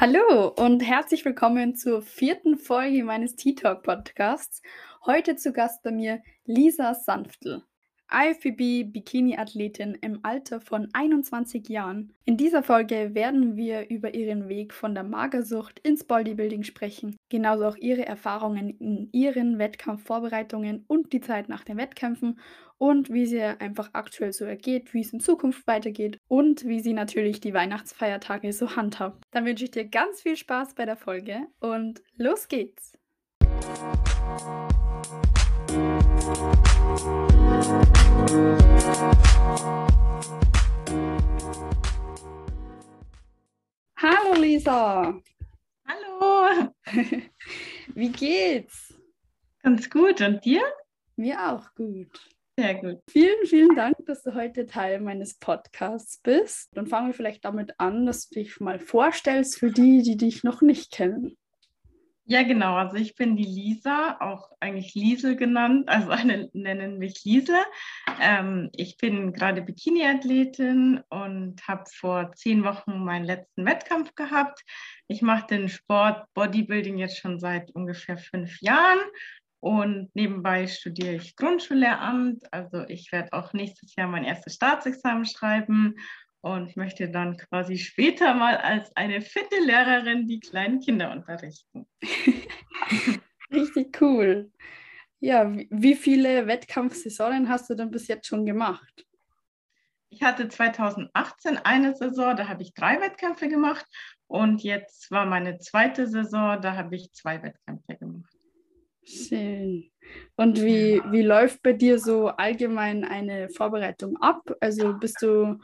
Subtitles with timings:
[0.00, 4.62] Hallo und herzlich willkommen zur vierten Folge meines Tea Talk Podcasts.
[5.04, 7.64] Heute zu Gast bei mir Lisa Sanftl.
[8.08, 12.14] IFBB-Bikini-Athletin im Alter von 21 Jahren.
[12.24, 17.66] In dieser Folge werden wir über ihren Weg von der Magersucht ins Bodybuilding sprechen, genauso
[17.66, 22.38] auch ihre Erfahrungen in ihren Wettkampfvorbereitungen und die Zeit nach den Wettkämpfen
[22.78, 26.94] und wie sie einfach aktuell so ergeht, wie es in Zukunft weitergeht und wie sie
[26.94, 29.24] natürlich die Weihnachtsfeiertage so handhabt.
[29.32, 32.96] Dann wünsche ich dir ganz viel Spaß bei der Folge und los geht's!
[44.00, 45.20] Hallo Lisa.
[45.86, 46.72] Hallo.
[47.94, 48.94] Wie geht's?
[49.62, 50.20] Ganz gut.
[50.20, 50.62] Und dir?
[51.16, 52.37] Mir auch gut.
[52.58, 52.98] Sehr gut.
[53.08, 56.76] Vielen, vielen Dank, dass du heute Teil meines Podcasts bist.
[56.76, 60.42] Dann fangen wir vielleicht damit an, dass du dich mal vorstellst für die, die dich
[60.42, 61.36] noch nicht kennen.
[62.24, 62.74] Ja, genau.
[62.74, 65.88] Also ich bin die Lisa, auch eigentlich Liesel genannt.
[65.88, 67.56] Also alle nennen mich Liesel.
[68.20, 74.64] Ähm, ich bin gerade Bikini-Athletin und habe vor zehn Wochen meinen letzten Wettkampf gehabt.
[75.06, 78.98] Ich mache den Sport Bodybuilding jetzt schon seit ungefähr fünf Jahren
[79.60, 82.52] und nebenbei studiere ich Grundschullehramt.
[82.52, 85.96] Also ich werde auch nächstes Jahr mein erstes Staatsexamen schreiben
[86.40, 91.86] und möchte dann quasi später mal als eine fitte Lehrerin die kleinen Kinder unterrichten.
[93.50, 94.50] Richtig cool.
[95.20, 99.04] Ja, wie viele Wettkampfsaisonen hast du denn bis jetzt schon gemacht?
[100.10, 103.84] Ich hatte 2018 eine Saison, da habe ich drei Wettkämpfe gemacht
[104.26, 108.37] und jetzt war meine zweite Saison, da habe ich zwei Wettkämpfe gemacht.
[109.08, 109.90] Schön.
[110.36, 114.42] Und wie, wie läuft bei dir so allgemein eine Vorbereitung ab?
[114.60, 115.58] Also bist du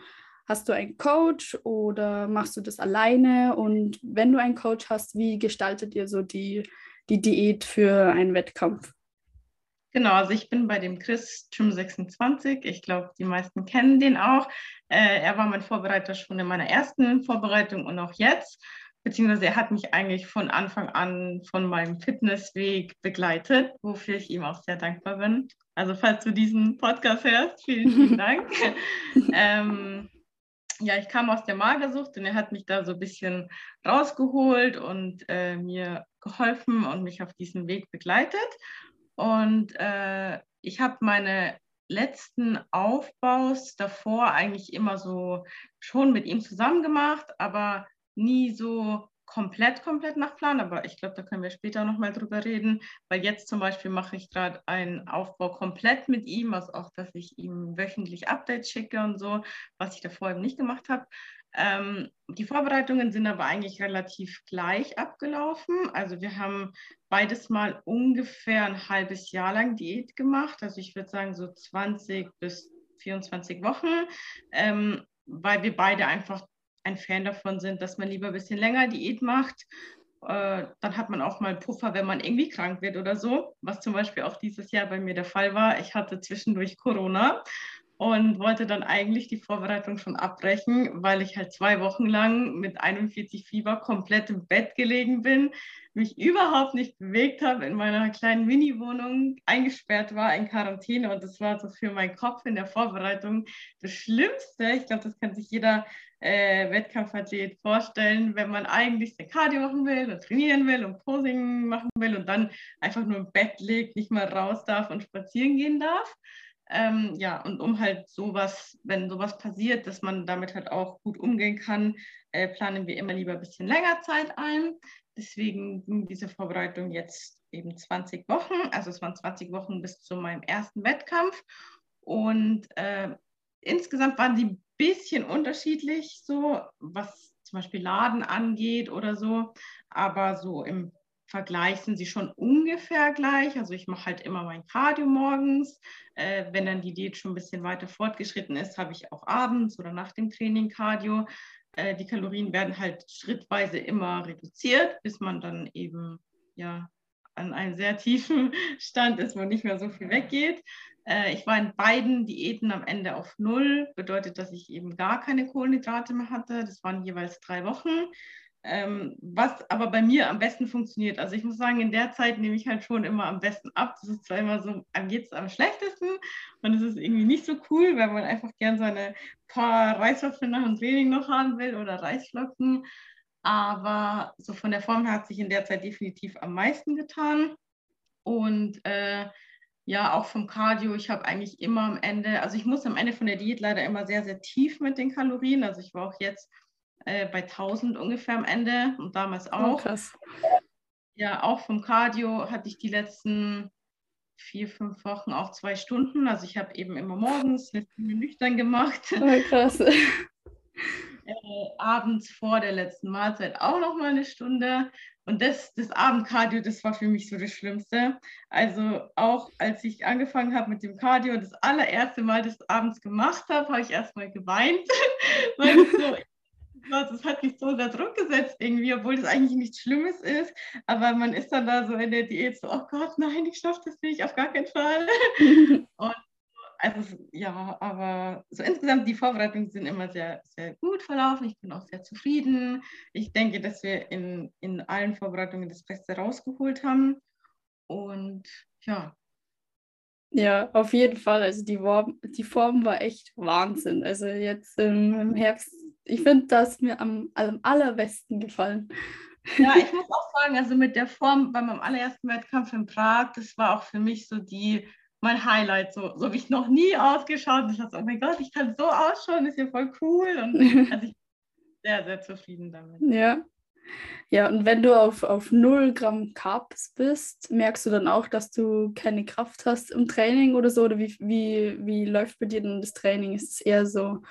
[0.47, 3.57] Hast du einen Coach oder machst du das alleine?
[3.57, 6.69] Und wenn du einen Coach hast, wie gestaltet ihr so die,
[7.09, 8.93] die Diät für einen Wettkampf?
[9.93, 12.65] Genau, also ich bin bei dem Chris Trim 26.
[12.65, 14.49] Ich glaube, die meisten kennen den auch.
[14.89, 18.63] Äh, er war mein Vorbereiter schon in meiner ersten Vorbereitung und auch jetzt.
[19.05, 24.43] Beziehungsweise er hat mich eigentlich von Anfang an von meinem Fitnessweg begleitet, wofür ich ihm
[24.43, 25.49] auch sehr dankbar bin.
[25.75, 28.51] Also falls du diesen Podcast hörst, vielen, vielen Dank.
[29.33, 30.09] ähm,
[30.81, 33.49] ja, ich kam aus der Magersucht und er hat mich da so ein bisschen
[33.87, 38.41] rausgeholt und äh, mir geholfen und mich auf diesem Weg begleitet.
[39.17, 45.45] Und äh, ich habe meine letzten Aufbaus davor eigentlich immer so
[45.79, 51.15] schon mit ihm zusammen gemacht, aber nie so komplett, komplett nach Plan, aber ich glaube,
[51.17, 55.09] da können wir später nochmal drüber reden, weil jetzt zum Beispiel mache ich gerade einen
[55.09, 59.43] Aufbau komplett mit ihm, also auch, dass ich ihm wöchentlich Updates schicke und so,
[59.79, 61.07] was ich davor eben nicht gemacht habe.
[61.57, 65.89] Ähm, die Vorbereitungen sind aber eigentlich relativ gleich abgelaufen.
[65.93, 66.73] Also wir haben
[67.09, 70.63] beides mal ungefähr ein halbes Jahr lang Diät gemacht.
[70.63, 74.07] Also ich würde sagen so 20 bis 24 Wochen,
[74.53, 76.45] ähm, weil wir beide einfach
[76.85, 79.67] ein Fan davon sind, dass man lieber ein bisschen länger Diät macht.
[80.23, 83.81] Äh, dann hat man auch mal Puffer, wenn man irgendwie krank wird oder so, was
[83.81, 85.81] zum Beispiel auch dieses Jahr bei mir der Fall war.
[85.81, 87.43] Ich hatte zwischendurch Corona
[87.97, 92.81] und wollte dann eigentlich die Vorbereitung schon abbrechen, weil ich halt zwei Wochen lang mit
[92.81, 95.51] 41 Fieber komplett im Bett gelegen bin,
[95.93, 101.39] mich überhaupt nicht bewegt habe, in meiner kleinen Mini-Wohnung eingesperrt war in Quarantäne und das
[101.41, 103.45] war so für meinen Kopf in der Vorbereitung
[103.81, 104.73] das Schlimmste.
[104.73, 105.87] Ich glaube, das kann sich jeder
[106.21, 111.67] äh, Wettkampfathlet vorstellen, wenn man eigentlich sein Cardio machen will und trainieren will und Posing
[111.67, 115.57] machen will und dann einfach nur im Bett liegt, nicht mal raus darf und spazieren
[115.57, 116.15] gehen darf.
[116.71, 121.19] Ähm, ja, und um halt sowas, wenn sowas passiert, dass man damit halt auch gut
[121.19, 121.95] umgehen kann,
[122.33, 124.75] äh, planen wir immer lieber ein bisschen länger Zeit ein.
[125.17, 128.55] Deswegen ging diese Vorbereitung jetzt eben 20 Wochen.
[128.73, 131.43] Also es waren 20 Wochen bis zu meinem ersten Wettkampf.
[132.01, 133.11] Und äh,
[133.61, 139.53] insgesamt waren die bisschen unterschiedlich, so was zum Beispiel Laden angeht oder so.
[139.91, 140.93] Aber so im
[141.27, 143.59] Vergleich sind sie schon ungefähr gleich.
[143.59, 145.81] Also ich mache halt immer mein Cardio morgens.
[146.15, 149.79] Äh, wenn dann die Diät schon ein bisschen weiter fortgeschritten ist, habe ich auch abends
[149.79, 151.27] oder nach dem Training Cardio.
[151.77, 156.19] Äh, die Kalorien werden halt schrittweise immer reduziert, bis man dann eben
[156.57, 156.89] ja
[157.35, 160.63] an einem sehr tiefen Stand ist, wo nicht mehr so viel weggeht.
[161.05, 165.21] Äh, ich war in beiden Diäten am Ende auf Null, bedeutet, dass ich eben gar
[165.21, 166.65] keine Kohlenhydrate mehr hatte.
[166.65, 168.07] Das waren jeweils drei Wochen.
[168.67, 171.19] Ähm, was aber bei mir am besten funktioniert.
[171.19, 173.97] Also ich muss sagen, in der Zeit nehme ich halt schon immer am besten ab.
[174.01, 176.09] Das ist zwar immer so, am geht es am schlechtesten
[176.63, 179.15] und es ist irgendwie nicht so cool, weil man einfach gern seine
[179.49, 182.87] paar Reiswaffeln nach dem Training noch haben will oder Reisflocken.
[183.45, 187.55] Aber so von der Form her hat sich in der Zeit definitiv am meisten getan.
[188.25, 189.27] Und äh,
[189.85, 193.13] ja, auch vom Cardio, ich habe eigentlich immer am Ende, also ich muss am Ende
[193.13, 195.63] von der Diät leider immer sehr, sehr tief mit den Kalorien.
[195.63, 196.51] Also ich war auch jetzt
[197.05, 199.73] äh, bei 1000 ungefähr am Ende und damals oh, auch.
[199.75, 200.17] Oh, krass.
[201.17, 203.71] Ja, auch vom Cardio hatte ich die letzten
[204.37, 206.29] vier, fünf Wochen auch zwei Stunden.
[206.29, 209.15] Also ich habe eben immer morgens nüchtern gemacht.
[209.21, 209.83] Oh, krass.
[211.27, 214.91] äh, abends vor der letzten Mahlzeit auch noch mal eine Stunde.
[215.27, 218.19] Und das, das Abendcardio, das war für mich so das Schlimmste.
[218.51, 223.45] Also auch als ich angefangen habe mit dem Cardio, das allererste Mal das abends gemacht
[223.49, 224.87] habe, habe ich erstmal geweint,
[225.57, 226.17] weil es so
[226.91, 230.53] das hat mich so unter Druck gesetzt irgendwie, obwohl das eigentlich nichts Schlimmes ist.
[230.87, 233.81] Aber man ist dann da so in der Diät so, oh Gott, nein, ich schaffe
[233.85, 235.07] das nicht, auf gar keinen Fall.
[235.97, 236.15] Und
[236.79, 241.47] also ja, aber so insgesamt die Vorbereitungen sind immer sehr, sehr gut verlaufen.
[241.47, 242.83] Ich bin auch sehr zufrieden.
[243.13, 247.17] Ich denke, dass wir in, in allen Vorbereitungen das Beste rausgeholt haben.
[247.87, 248.49] Und
[248.83, 249.15] ja.
[250.31, 251.43] Ja, auf jeden Fall.
[251.43, 254.03] Also die, Form, die Form war echt Wahnsinn.
[254.05, 255.73] Also jetzt im, im Herbst
[256.05, 258.89] ich finde das mir am, am allerbesten gefallen.
[259.59, 263.33] Ja, ich muss auch sagen, also mit der Form bei meinem allerersten Wettkampf in Prag,
[263.35, 264.87] das war auch für mich so die,
[265.25, 265.93] mein Highlight.
[265.93, 267.71] So, so habe ich noch nie ausgeschaut.
[267.71, 270.29] Ich dachte, oh mein Gott, ich kann so ausschauen, ist ja voll cool.
[270.43, 270.57] Und
[270.93, 273.01] also ich bin sehr, sehr zufrieden damit.
[273.01, 273.45] Ja.
[274.31, 278.51] Ja, und wenn du auf, auf 0 Gramm Carbs bist, merkst du dann auch, dass
[278.51, 280.85] du keine Kraft hast im Training oder so?
[280.85, 283.35] Oder wie, wie, wie läuft bei dir denn das Training?
[283.35, 284.23] Ist es eher so,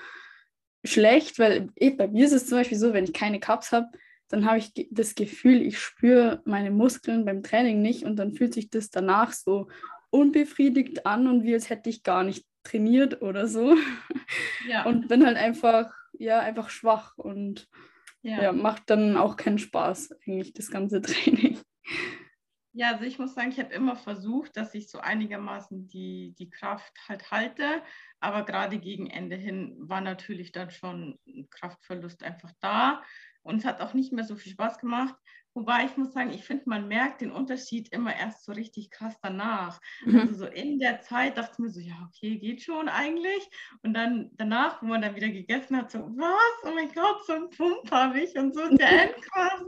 [0.83, 3.87] schlecht, weil eh, bei mir ist es zum Beispiel so, wenn ich keine Cups habe,
[4.29, 8.53] dann habe ich das Gefühl, ich spüre meine Muskeln beim Training nicht und dann fühlt
[8.53, 9.67] sich das danach so
[10.13, 13.75] unbefriedigt an und wie als hätte ich gar nicht trainiert oder so.
[14.67, 14.85] Ja.
[14.85, 17.67] Und bin halt einfach, ja, einfach schwach und
[18.21, 18.41] ja.
[18.41, 21.59] ja, macht dann auch keinen Spaß, eigentlich, das ganze Training.
[22.71, 26.49] Ja, also ich muss sagen, ich habe immer versucht, dass ich so einigermaßen die, die
[26.49, 27.83] Kraft halt halte.
[28.19, 33.03] Aber gerade gegen Ende hin war natürlich dann schon ein Kraftverlust einfach da.
[33.43, 35.15] Und es hat auch nicht mehr so viel Spaß gemacht.
[35.55, 39.15] Wobei ich muss sagen, ich finde, man merkt den Unterschied immer erst so richtig krass
[39.21, 39.79] danach.
[40.03, 40.19] Mhm.
[40.19, 43.47] Also so in der Zeit dachte ich mir so, ja, okay, geht schon eigentlich.
[43.83, 46.63] Und dann danach, wo man dann wieder gegessen hat, so, was?
[46.63, 49.61] Oh mein Gott, so ein Pump habe ich und so ist der endkrass.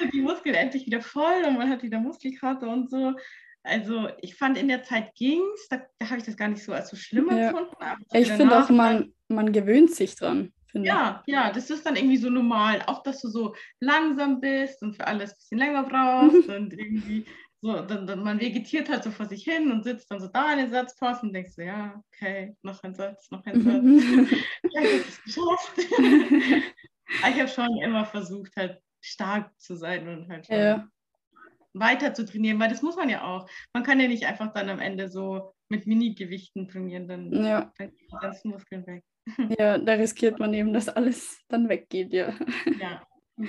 [0.00, 3.14] und die Muskeln endlich wieder voll und man hat wieder Muskelkater und so.
[3.62, 6.62] Also ich fand in der Zeit ging es, da, da habe ich das gar nicht
[6.62, 7.74] so als so schlimm empfunden.
[7.80, 7.96] Ja.
[8.12, 10.88] Ich finde auch, man, man gewöhnt sich dran finde.
[10.88, 12.82] Ja, ja, das ist dann irgendwie so normal.
[12.86, 17.26] Auch, dass du so langsam bist und für alles ein bisschen länger brauchst und irgendwie
[17.62, 20.52] so, dann, dann, man vegetiert halt so vor sich hin und sitzt dann so da
[20.52, 23.82] in den Satzpausen und denkst so, ja, okay, noch ein Satz, noch ein Satz.
[24.72, 25.78] ja, ich habe es geschafft.
[27.08, 30.86] ich habe schon immer versucht, halt stark zu sein und halt ja.
[31.72, 33.48] weiter zu trainieren, weil das muss man ja auch.
[33.72, 37.72] Man kann ja nicht einfach dann am Ende so mit Mini-Gewichten trainieren, dann, ja.
[37.78, 39.02] dann die ganzen Muskeln weg.
[39.58, 42.32] Ja, da riskiert man eben, dass alles dann weggeht, ja.
[42.78, 43.02] Ja.
[43.36, 43.46] ja.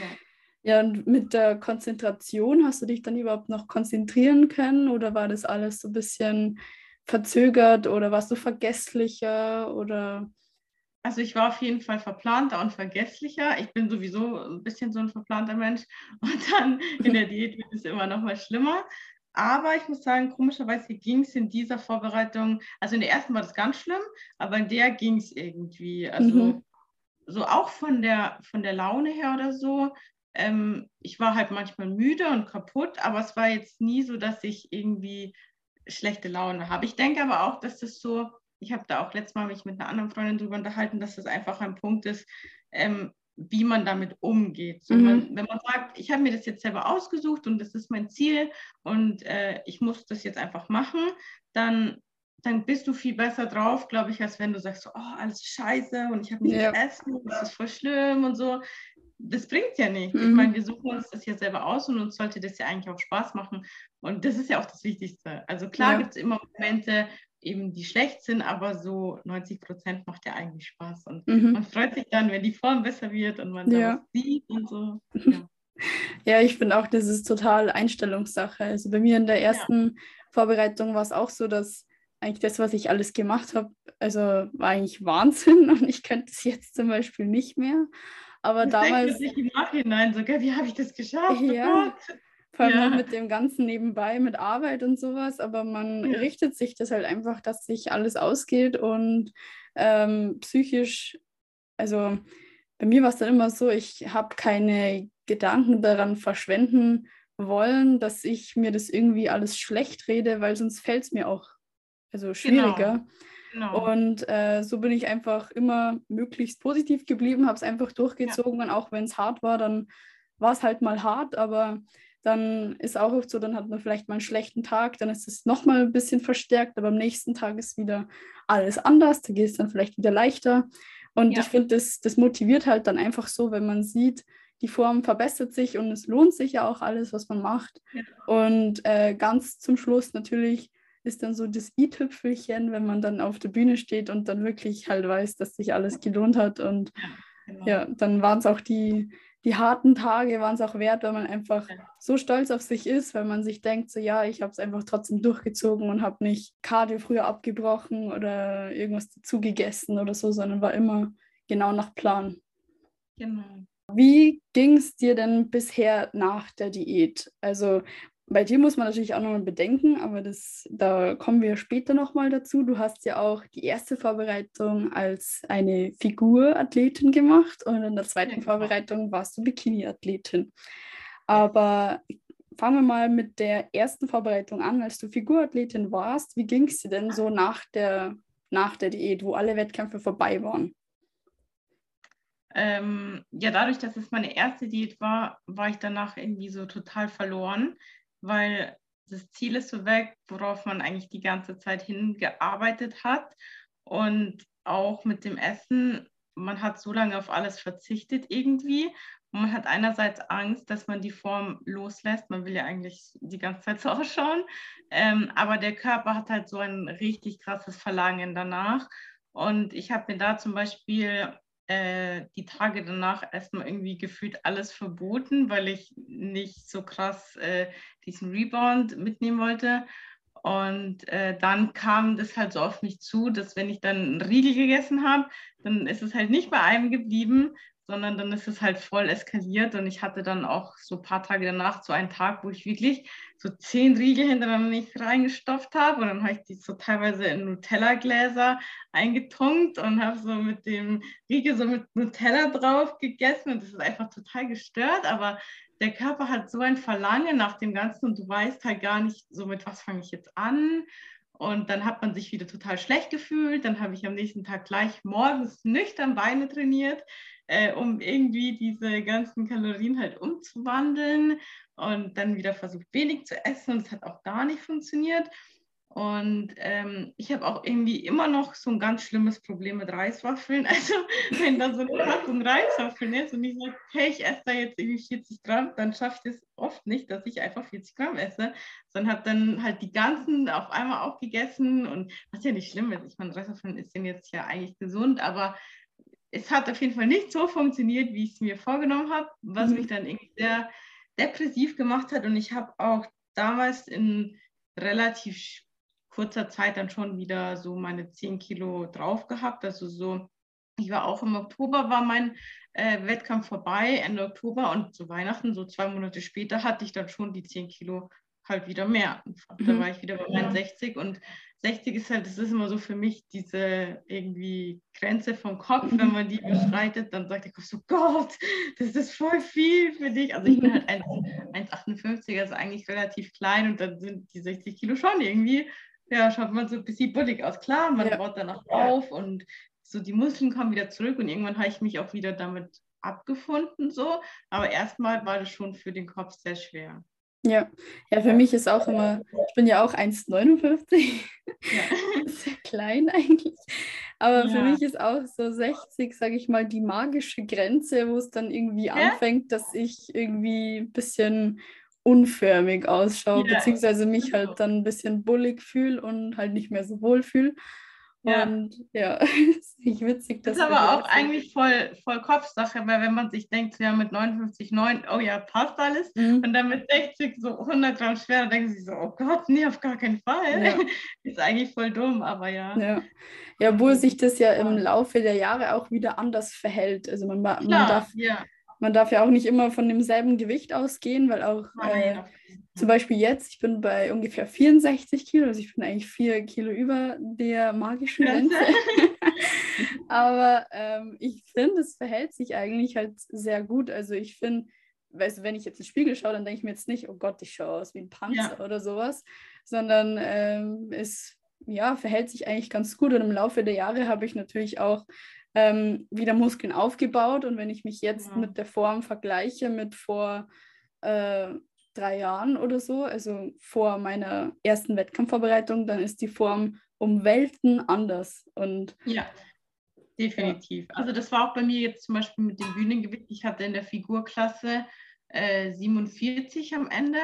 [0.63, 5.29] Ja, und mit der Konzentration, hast du dich dann überhaupt noch konzentrieren können oder war
[5.29, 6.59] das alles so ein bisschen
[7.05, 10.29] verzögert oder warst du vergesslicher oder?
[11.03, 13.57] Also ich war auf jeden Fall verplanter und vergesslicher.
[13.59, 15.83] Ich bin sowieso ein bisschen so ein verplanter Mensch
[16.19, 18.83] und dann in der Diät wird es immer noch mal schlimmer.
[19.37, 23.43] Aber ich muss sagen, komischerweise ging es in dieser Vorbereitung, also in der ersten war
[23.43, 24.01] das ganz schlimm,
[24.39, 26.09] aber in der ging es irgendwie.
[26.09, 26.65] Also mhm.
[27.27, 29.93] so auch von der, von der Laune her oder so.
[30.33, 34.43] Ähm, ich war halt manchmal müde und kaputt, aber es war jetzt nie so, dass
[34.43, 35.35] ich irgendwie
[35.87, 36.85] schlechte Laune habe.
[36.85, 39.79] Ich denke aber auch, dass das so, ich habe da auch letztes Mal mich mit
[39.79, 42.27] einer anderen Freundin drüber unterhalten, dass das einfach ein Punkt ist,
[42.71, 44.83] ähm, wie man damit umgeht.
[44.83, 45.03] So, mhm.
[45.03, 48.09] man, wenn man sagt, ich habe mir das jetzt selber ausgesucht und das ist mein
[48.09, 48.49] Ziel
[48.83, 50.99] und äh, ich muss das jetzt einfach machen,
[51.53, 52.01] dann,
[52.41, 56.09] dann bist du viel besser drauf, glaube ich, als wenn du sagst, oh, alles scheiße
[56.11, 56.71] und ich habe nichts ja.
[56.71, 58.61] essen, das ist voll schlimm und so.
[59.19, 60.13] Das bringt ja nicht.
[60.13, 60.21] Mhm.
[60.21, 62.89] Ich meine, wir suchen uns das ja selber aus und uns sollte das ja eigentlich
[62.89, 63.65] auch Spaß machen.
[63.99, 65.47] Und das ist ja auch das Wichtigste.
[65.47, 65.97] Also klar ja.
[65.99, 67.07] gibt es immer Momente,
[67.47, 71.05] eben die schlecht sind, aber so 90 Prozent macht ja eigentlich Spaß.
[71.05, 71.53] Und mhm.
[71.53, 74.03] man freut sich dann, wenn die Form besser wird und man ja.
[74.13, 75.01] sieht und so.
[75.13, 75.49] Ja.
[76.25, 78.63] ja, ich finde auch, das ist total Einstellungssache.
[78.63, 80.01] Also bei mir in der ersten ja.
[80.31, 81.85] Vorbereitung war es auch so, dass
[82.19, 86.43] eigentlich das, was ich alles gemacht habe, also war eigentlich Wahnsinn und ich könnte es
[86.43, 87.85] jetzt zum Beispiel nicht mehr.
[88.41, 89.17] Aber das damals.
[89.17, 91.41] Sich im Nachhinein sogar, wie habe ich das geschafft?
[91.41, 91.95] Ja.
[92.53, 92.89] Vor allem ja.
[92.89, 95.39] mit dem Ganzen nebenbei, mit Arbeit und sowas.
[95.39, 96.19] Aber man ja.
[96.19, 99.31] richtet sich das halt einfach, dass sich alles ausgeht und
[99.75, 101.17] ähm, psychisch,
[101.77, 102.17] also
[102.79, 108.23] bei mir war es dann immer so, ich habe keine Gedanken daran verschwenden wollen, dass
[108.23, 111.49] ich mir das irgendwie alles schlecht rede, weil sonst fällt es mir auch
[112.11, 112.93] also schwieriger.
[112.93, 113.07] Genau.
[113.53, 113.91] Genau.
[113.91, 118.65] Und äh, so bin ich einfach immer möglichst positiv geblieben, habe es einfach durchgezogen ja.
[118.65, 119.87] und auch wenn es hart war, dann
[120.37, 121.81] war es halt mal hart, aber
[122.23, 125.27] dann ist auch oft so, dann hat man vielleicht mal einen schlechten Tag, dann ist
[125.27, 128.07] es nochmal ein bisschen verstärkt, aber am nächsten Tag ist wieder
[128.47, 130.67] alles anders, da geht es dann vielleicht wieder leichter.
[131.13, 131.39] Und ja.
[131.39, 134.25] ich finde, das, das motiviert halt dann einfach so, wenn man sieht,
[134.61, 137.81] die Form verbessert sich und es lohnt sich ja auch alles, was man macht.
[137.93, 138.01] Ja.
[138.25, 140.71] Und äh, ganz zum Schluss natürlich
[141.03, 144.89] ist dann so das i-Tüpfelchen, wenn man dann auf der Bühne steht und dann wirklich
[144.89, 146.59] halt weiß, dass sich alles gelohnt hat.
[146.59, 147.65] Und ja, genau.
[147.65, 149.09] ja dann waren es auch die,
[149.45, 151.67] die harten Tage, waren es auch wert, weil man einfach
[151.99, 154.83] so stolz auf sich ist, weil man sich denkt, so ja, ich habe es einfach
[154.83, 160.61] trotzdem durchgezogen und habe nicht Cardio früher abgebrochen oder irgendwas dazu gegessen oder so, sondern
[160.61, 161.11] war immer
[161.47, 162.37] genau nach Plan.
[163.17, 163.43] Genau.
[163.93, 167.31] Wie ging es dir denn bisher nach der Diät?
[167.39, 167.83] Also
[168.29, 171.93] bei dir muss man natürlich auch noch mal bedenken, aber das, da kommen wir später
[171.93, 172.63] nochmal dazu.
[172.63, 178.31] Du hast ja auch die erste Vorbereitung als eine Figurathletin gemacht und in der zweiten
[178.31, 178.51] ja, genau.
[178.51, 180.51] Vorbereitung warst du Bikini-Athletin.
[181.25, 182.01] Aber
[182.57, 186.35] fangen wir mal mit der ersten Vorbereitung an, als du Figurathletin warst.
[186.35, 188.15] Wie ging es dir denn so nach der,
[188.49, 190.75] nach der Diät, wo alle Wettkämpfe vorbei waren?
[192.53, 197.07] Ähm, ja, dadurch, dass es meine erste Diät war, war ich danach irgendwie so total
[197.07, 197.75] verloren,
[198.21, 198.77] weil
[199.09, 203.33] das Ziel ist so weg, worauf man eigentlich die ganze Zeit hingearbeitet hat.
[203.83, 208.87] Und auch mit dem Essen, man hat so lange auf alles verzichtet irgendwie.
[209.31, 212.29] Und man hat einerseits Angst, dass man die Form loslässt.
[212.29, 214.43] Man will ja eigentlich die ganze Zeit so ausschauen.
[214.91, 218.87] Ähm, aber der Körper hat halt so ein richtig krasses Verlangen danach.
[219.31, 224.71] Und ich habe mir da zum Beispiel äh, die Tage danach erstmal irgendwie gefühlt alles
[224.71, 227.67] verboten, weil ich nicht so krass äh,
[228.05, 229.85] diesen Rebound mitnehmen wollte.
[230.43, 234.21] Und äh, dann kam das halt so auf mich zu, dass wenn ich dann einen
[234.21, 235.27] Riegel gegessen habe,
[235.63, 237.55] dann ist es halt nicht bei einem geblieben,
[237.87, 241.23] sondern dann ist es halt voll eskaliert und ich hatte dann auch so ein paar
[241.23, 243.09] Tage danach so einen Tag, wo ich wirklich
[243.39, 246.01] so zehn Riegel hintereinander nicht reingestopft habe.
[246.01, 248.59] Und dann habe ich die so teilweise in Nutella-Gläser
[248.91, 253.53] eingetunkt und habe so mit dem Riegel so mit Nutella drauf gegessen.
[253.53, 255.39] Und das ist einfach total gestört, aber
[255.79, 259.27] der Körper hat so ein Verlangen nach dem Ganzen und du weißt halt gar nicht,
[259.29, 260.83] so mit was fange ich jetzt an.
[261.33, 263.63] Und dann hat man sich wieder total schlecht gefühlt.
[263.63, 267.03] Dann habe ich am nächsten Tag gleich morgens nüchtern Beine trainiert,
[267.47, 271.39] äh, um irgendwie diese ganzen Kalorien halt umzuwandeln
[271.75, 275.29] und dann wieder versucht, wenig zu essen und es hat auch gar nicht funktioniert.
[275.89, 280.67] Und ähm, ich habe auch irgendwie immer noch so ein ganz schlimmes Problem mit Reiswaffeln.
[280.77, 280.93] Also
[281.31, 284.77] wenn da so eine Packung Reiswaffeln ist und ich sage, hey, ich esse da jetzt
[284.77, 288.53] irgendwie 40 Gramm, dann schaffe ich es oft nicht, dass ich einfach 40 Gramm esse,
[288.89, 293.13] sondern habe dann halt die ganzen auf einmal aufgegessen und was ja nicht schlimm ist.
[293.13, 295.55] Ich meine, Reiswaffeln ist jetzt ja eigentlich gesund, aber
[296.37, 299.69] es hat auf jeden Fall nicht so funktioniert, wie ich es mir vorgenommen habe, was
[299.69, 299.75] mhm.
[299.75, 300.69] mich dann irgendwie sehr
[301.19, 302.25] depressiv gemacht hat.
[302.25, 304.39] Und ich habe auch damals in
[304.79, 305.61] relativ
[306.09, 309.65] kurzer Zeit dann schon wieder so meine 10 Kilo drauf gehabt.
[309.65, 310.29] Also so,
[310.79, 312.35] ich war auch im Oktober, war mein
[312.73, 317.09] äh, Wettkampf vorbei, Ende Oktober und zu Weihnachten, so zwei Monate später, hatte ich dann
[317.09, 318.09] schon die 10 Kilo
[318.49, 319.23] halt wieder mehr.
[319.57, 319.79] Da mhm.
[319.79, 321.19] war ich wieder bei meinen 60 und
[321.63, 326.11] 60 ist halt, das ist immer so für mich diese irgendwie Grenze vom Kopf, wenn
[326.11, 328.37] man die überschreitet, dann sagt der Kopf so, Gott,
[328.77, 330.35] das ist voll viel für dich.
[330.35, 334.95] Also ich bin halt 1,58, also eigentlich relativ klein und dann sind die 60 Kilo
[334.95, 335.67] schon irgendwie,
[336.09, 337.59] ja, schaut man so ein bisschen bullig aus.
[337.59, 338.17] Klar, man ja.
[338.17, 339.43] baut danach auf und
[339.81, 343.89] so die Muskeln kommen wieder zurück und irgendwann habe ich mich auch wieder damit abgefunden
[343.89, 347.03] so, aber erstmal war das schon für den Kopf sehr schwer.
[347.49, 347.69] Ja,
[348.11, 352.25] ja, für mich ist auch immer, ich bin ja auch 1,59, ja.
[352.25, 353.55] sehr klein eigentlich,
[354.19, 354.49] aber ja.
[354.49, 358.51] für mich ist auch so 60, sage ich mal, die magische Grenze, wo es dann
[358.51, 358.93] irgendwie ja?
[358.93, 361.61] anfängt, dass ich irgendwie ein bisschen
[362.03, 367.01] unförmig ausschaue, beziehungsweise mich halt dann ein bisschen bullig fühle und halt nicht mehr so
[367.01, 367.53] wohl fühle.
[368.27, 368.43] Ja.
[368.43, 369.13] Und ja,
[369.57, 370.43] ist nicht witzig.
[370.43, 374.11] Das ist aber auch eigentlich voll, voll Kopfsache, weil wenn man sich denkt, ja mit
[374.11, 376.13] 59, 9, oh ja, passt alles.
[376.15, 376.43] Mhm.
[376.43, 379.79] Und dann mit 60 so 100 Gramm schwerer, denken sie so, oh Gott, nee, auf
[379.79, 380.63] gar keinen Fall.
[380.63, 380.77] Ja.
[381.23, 382.77] ist eigentlich voll dumm, aber ja.
[382.77, 383.01] Ja,
[383.59, 387.09] ja obwohl sich das ja im Laufe der Jahre auch wieder anders verhält.
[387.09, 388.43] Also man, man Klar, darf ja
[388.79, 392.17] man darf ja auch nicht immer von demselben Gewicht ausgehen, weil auch äh,
[392.75, 396.71] zum Beispiel jetzt, ich bin bei ungefähr 64 Kilo, also ich bin eigentlich vier Kilo
[396.71, 398.55] über der magischen Grenze.
[400.07, 403.89] Aber ähm, ich finde, es verhält sich eigentlich halt sehr gut.
[403.89, 404.67] Also ich finde,
[405.11, 407.09] weißt du, wenn ich jetzt in den Spiegel schaue, dann denke ich mir jetzt nicht,
[407.09, 408.63] oh Gott, ich schaue aus wie ein Panzer ja.
[408.63, 409.23] oder sowas,
[409.63, 413.13] sondern ähm, es ja, verhält sich eigentlich ganz gut.
[413.13, 415.05] Und im Laufe der Jahre habe ich natürlich auch
[415.57, 417.43] ähm, wieder Muskeln aufgebaut.
[417.43, 418.37] Und wenn ich mich jetzt ja.
[418.37, 420.47] mit der Form vergleiche mit vor
[421.01, 421.47] äh,
[421.95, 427.79] drei Jahren oder so, also vor meiner ersten Wettkampfvorbereitung, dann ist die Form um Welten
[427.89, 428.45] anders.
[428.53, 429.25] Und ja.
[430.19, 430.87] Definitiv.
[430.93, 433.25] Also das war auch bei mir jetzt zum Beispiel mit dem Bühnengewicht.
[433.29, 434.85] Ich hatte in der Figurklasse
[435.29, 437.19] äh, 47 am Ende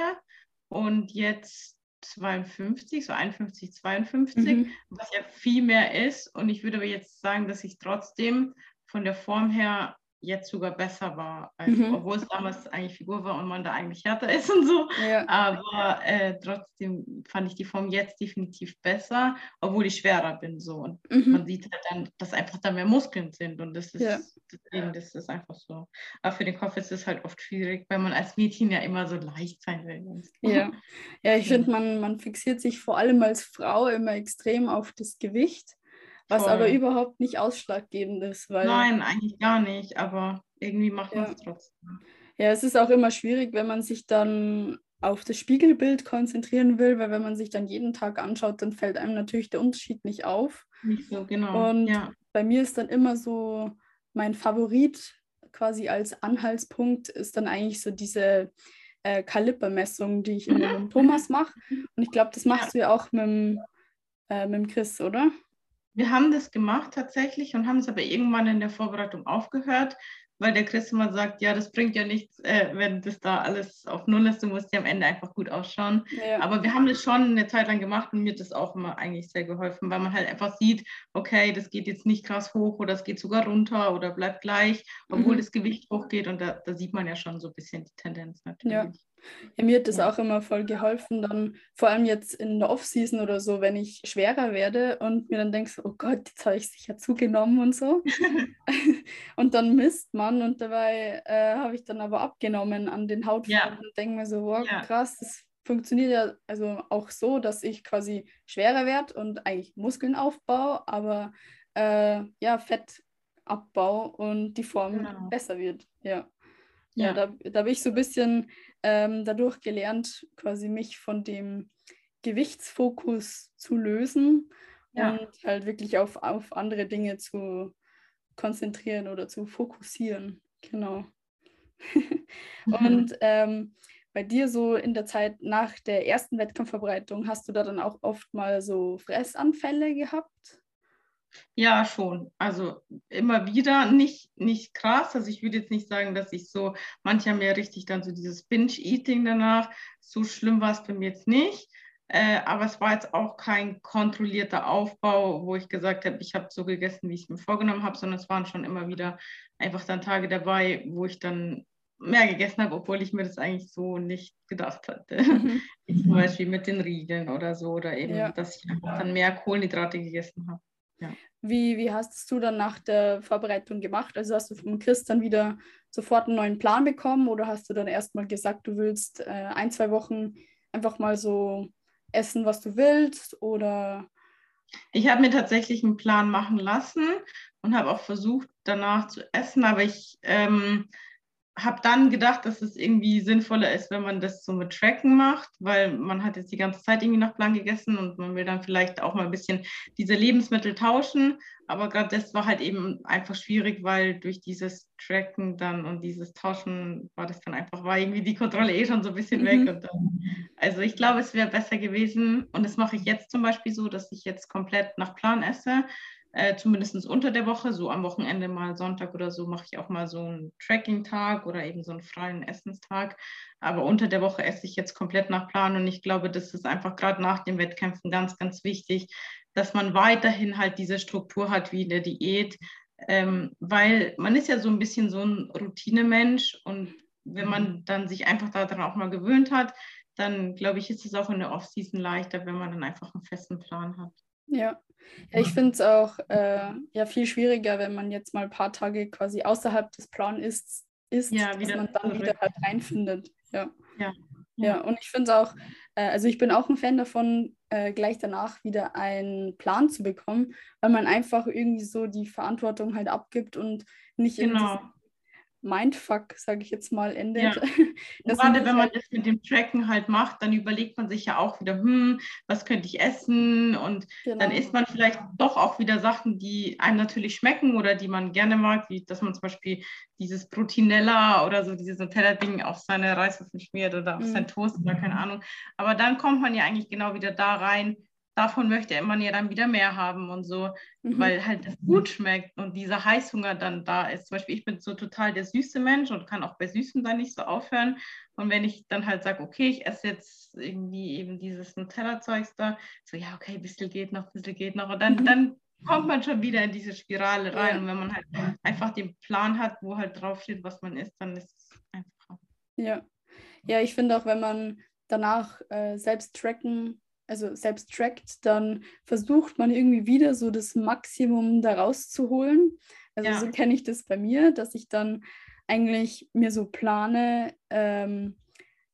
[0.70, 4.72] und jetzt 52, so 51, 52, mhm.
[4.89, 6.27] was ja viel mehr ist.
[6.36, 8.53] Und ich würde aber jetzt sagen, dass ich trotzdem
[8.86, 11.96] von der Form her jetzt sogar besser war, als, mhm.
[11.96, 14.89] obwohl es damals eigentlich Figur war und man da eigentlich härter ist und so.
[15.06, 15.27] Ja.
[15.27, 20.77] Aber äh, trotzdem fand ich die Form jetzt definitiv besser, obwohl ich schwerer bin so.
[20.77, 21.32] Und mhm.
[21.32, 24.20] man sieht halt dann, dass einfach da mehr Muskeln sind und das ist ja.
[24.51, 25.88] deswegen, das ist einfach so.
[26.22, 29.08] Aber für den Kopf ist es halt oft schwierig, weil man als Mädchen ja immer
[29.08, 30.24] so leicht sein will.
[30.42, 30.72] Ja,
[31.22, 35.20] ja ich finde, man, man fixiert sich vor allem als Frau immer extrem auf das
[35.20, 35.75] Gewicht
[36.30, 36.51] was Voll.
[36.51, 38.50] aber überhaupt nicht ausschlaggebend ist.
[38.50, 42.00] Weil, Nein, eigentlich gar nicht, aber irgendwie macht man es trotzdem.
[42.38, 46.98] Ja, es ist auch immer schwierig, wenn man sich dann auf das Spiegelbild konzentrieren will,
[46.98, 50.25] weil wenn man sich dann jeden Tag anschaut, dann fällt einem natürlich der Unterschied nicht
[50.25, 50.65] auf.
[50.82, 51.70] Nicht so, genau.
[51.70, 52.12] Und ja.
[52.32, 53.72] bei mir ist dann immer so,
[54.13, 55.15] mein Favorit
[55.51, 58.51] quasi als Anhaltspunkt ist dann eigentlich so diese
[59.03, 61.53] äh, Kalibermessung, die ich immer mit Thomas mache.
[61.70, 62.72] Und ich glaube, das machst ja.
[62.72, 63.60] du ja auch mit,
[64.30, 65.32] äh, mit dem Chris, oder?
[65.93, 69.95] Wir haben das gemacht tatsächlich und haben es aber irgendwann in der Vorbereitung aufgehört,
[70.39, 73.85] weil der Chris immer sagt, ja, das bringt ja nichts, äh, wenn das da alles
[73.85, 76.03] auf Null ist, du musst ja am Ende einfach gut ausschauen.
[76.27, 76.41] Ja.
[76.41, 78.97] Aber wir haben das schon eine Zeit lang gemacht und mir hat das auch immer
[78.97, 82.79] eigentlich sehr geholfen, weil man halt einfach sieht, okay, das geht jetzt nicht krass hoch
[82.79, 85.39] oder es geht sogar runter oder bleibt gleich, obwohl mhm.
[85.39, 88.43] das Gewicht hochgeht und da, da, sieht man ja schon so ein bisschen die Tendenz
[88.43, 88.73] natürlich.
[88.73, 88.91] Ja.
[89.57, 93.19] Ja, mir hat das auch immer voll geholfen, dann vor allem jetzt in der Off-Season
[93.19, 96.69] oder so, wenn ich schwerer werde und mir dann denkst, oh Gott, jetzt habe ich
[96.69, 98.03] sicher zugenommen und so.
[99.36, 103.77] und dann misst man und dabei äh, habe ich dann aber abgenommen an den Hautfarben
[103.77, 103.79] ja.
[103.79, 104.81] und denke mir so, wow, ja.
[104.81, 110.15] krass, das funktioniert ja also auch so, dass ich quasi schwerer werde und eigentlich Muskeln
[110.15, 111.31] aufbaue, aber
[111.75, 113.03] äh, ja, Fett
[113.45, 115.29] abbau und die Form genau.
[115.29, 115.86] besser wird.
[116.01, 116.27] Ja.
[116.95, 118.49] Ja, ja da, da habe ich so ein bisschen
[118.84, 121.69] ähm, dadurch gelernt, quasi mich von dem
[122.21, 124.49] Gewichtsfokus zu lösen
[124.93, 125.12] ja.
[125.12, 127.73] und halt wirklich auf, auf andere Dinge zu
[128.36, 130.41] konzentrieren oder zu fokussieren.
[130.62, 131.06] Genau.
[132.65, 133.75] und ähm,
[134.13, 137.97] bei dir so in der Zeit nach der ersten Wettkampfverbreitung, hast du da dann auch
[138.01, 140.62] oft mal so Fressanfälle gehabt?
[141.56, 142.32] Ja, schon.
[142.38, 145.15] Also immer wieder, nicht, nicht krass.
[145.15, 148.12] Also ich würde jetzt nicht sagen, dass ich so, manche haben ja richtig dann so
[148.12, 149.69] dieses Binge-Eating danach.
[150.00, 151.69] So schlimm war es bei mir jetzt nicht.
[152.10, 156.48] Äh, aber es war jetzt auch kein kontrollierter Aufbau, wo ich gesagt habe, ich habe
[156.50, 159.17] so gegessen, wie ich es mir vorgenommen habe, sondern es waren schon immer wieder
[159.58, 161.65] einfach dann Tage dabei, wo ich dann
[161.98, 165.24] mehr gegessen habe, obwohl ich mir das eigentlich so nicht gedacht hatte.
[165.24, 165.62] Mhm.
[166.04, 168.32] Zum Beispiel mit den Riegeln oder so, oder eben, ja.
[168.32, 170.62] dass ich dann mehr Kohlenhydrate gegessen habe.
[171.04, 171.13] Ja.
[171.42, 174.18] Wie, wie hast du dann nach der Vorbereitung gemacht?
[174.18, 175.58] Also hast du vom Chris dann wieder
[175.89, 179.70] sofort einen neuen Plan bekommen oder hast du dann erstmal gesagt, du willst äh, ein,
[179.70, 180.36] zwei Wochen
[180.72, 181.68] einfach mal so
[182.13, 183.42] essen, was du willst?
[183.42, 184.08] Oder
[184.94, 187.06] ich habe mir tatsächlich einen Plan machen lassen
[187.62, 190.89] und habe auch versucht, danach zu essen, aber ich ähm,
[191.58, 195.50] habe dann gedacht, dass es irgendwie sinnvoller ist, wenn man das so mit Tracken macht,
[195.60, 198.63] weil man hat jetzt die ganze Zeit irgendwie nach Plan gegessen und man will dann
[198.63, 199.63] vielleicht auch mal ein bisschen
[199.98, 201.38] diese Lebensmittel tauschen.
[201.68, 206.34] Aber gerade das war halt eben einfach schwierig, weil durch dieses Tracken dann und dieses
[206.34, 209.46] Tauschen war das dann einfach, war irgendwie die Kontrolle eh schon so ein bisschen mhm.
[209.46, 209.66] weg.
[209.66, 209.80] Dann,
[210.56, 213.89] also ich glaube, es wäre besser gewesen und das mache ich jetzt zum Beispiel so,
[213.89, 215.86] dass ich jetzt komplett nach Plan esse
[216.34, 219.89] äh, zumindest unter der Woche, so am Wochenende mal Sonntag oder so, mache ich auch
[219.89, 223.17] mal so einen Tracking-Tag oder eben so einen freien Essenstag.
[223.60, 226.65] Aber unter der Woche esse ich jetzt komplett nach Plan und ich glaube, das ist
[226.65, 229.08] einfach gerade nach den Wettkämpfen ganz, ganz wichtig,
[229.54, 232.58] dass man weiterhin halt diese Struktur hat wie in der Diät,
[233.08, 238.08] ähm, weil man ist ja so ein bisschen so ein Routinemensch und wenn man dann
[238.08, 239.74] sich einfach daran auch mal gewöhnt hat,
[240.15, 243.24] dann glaube ich, ist es auch in der Off-Season leichter, wenn man dann einfach einen
[243.24, 244.13] festen Plan hat.
[244.47, 244.79] Ja,
[245.32, 248.71] ja ich finde es auch äh, ja, viel schwieriger, wenn man jetzt mal ein paar
[248.71, 253.29] Tage quasi außerhalb des Plans ist, ist ja, dass man dann wieder halt reinfindet.
[253.51, 253.69] Ja.
[253.97, 254.13] ja,
[254.56, 255.56] Ja, und ich finde es auch,
[255.95, 260.03] äh, also ich bin auch ein Fan davon, äh, gleich danach wieder einen Plan zu
[260.03, 263.86] bekommen, weil man einfach irgendwie so die Verantwortung halt abgibt und
[264.17, 264.73] nicht genau.
[264.73, 264.79] in
[265.63, 267.56] Mindfuck, sage ich jetzt mal, endet.
[267.56, 267.62] Ja.
[268.26, 271.60] Gerade wenn man das mit dem Tracken halt macht, dann überlegt man sich ja auch
[271.62, 273.76] wieder, hm, was könnte ich essen?
[273.76, 274.38] Und genau.
[274.38, 278.34] dann isst man vielleicht doch auch wieder Sachen, die einem natürlich schmecken oder die man
[278.34, 279.84] gerne mag, wie dass man zum Beispiel
[280.19, 284.32] dieses Proteinella oder so dieses Nutella-Ding auf seine Reiswürfel schmiert oder auf mhm.
[284.32, 285.41] seinen Toast oder keine Ahnung.
[285.78, 287.97] Aber dann kommt man ja eigentlich genau wieder da rein,
[288.36, 290.69] davon möchte man ja dann wieder mehr haben und so,
[291.04, 291.19] mhm.
[291.19, 294.28] weil halt das gut schmeckt und dieser Heißhunger dann da ist.
[294.28, 297.17] Zum Beispiel, ich bin so total der süße Mensch und kann auch bei Süßem dann
[297.17, 297.98] nicht so aufhören.
[298.36, 302.78] Und wenn ich dann halt sage, okay, ich esse jetzt irgendwie eben dieses Nutella-Zeugs da,
[303.06, 304.89] so ja, okay, ein bisschen geht noch, ein bisschen geht noch.
[304.89, 305.26] Und dann, mhm.
[305.26, 307.76] dann kommt man schon wieder in diese Spirale rein.
[307.76, 307.82] Ja.
[307.82, 308.26] Und wenn man halt
[308.63, 312.39] einfach den Plan hat, wo halt drauf steht, was man isst, dann ist es einfacher.
[312.78, 313.06] Ja.
[313.65, 319.57] Ja, ich finde auch, wenn man danach äh, selbst tracken also selbst trackt, dann versucht
[319.57, 322.77] man irgendwie wieder so das Maximum daraus zu holen.
[323.15, 323.39] Also ja.
[323.39, 325.23] so kenne ich das bei mir, dass ich dann
[325.67, 328.36] eigentlich mir so plane, ähm,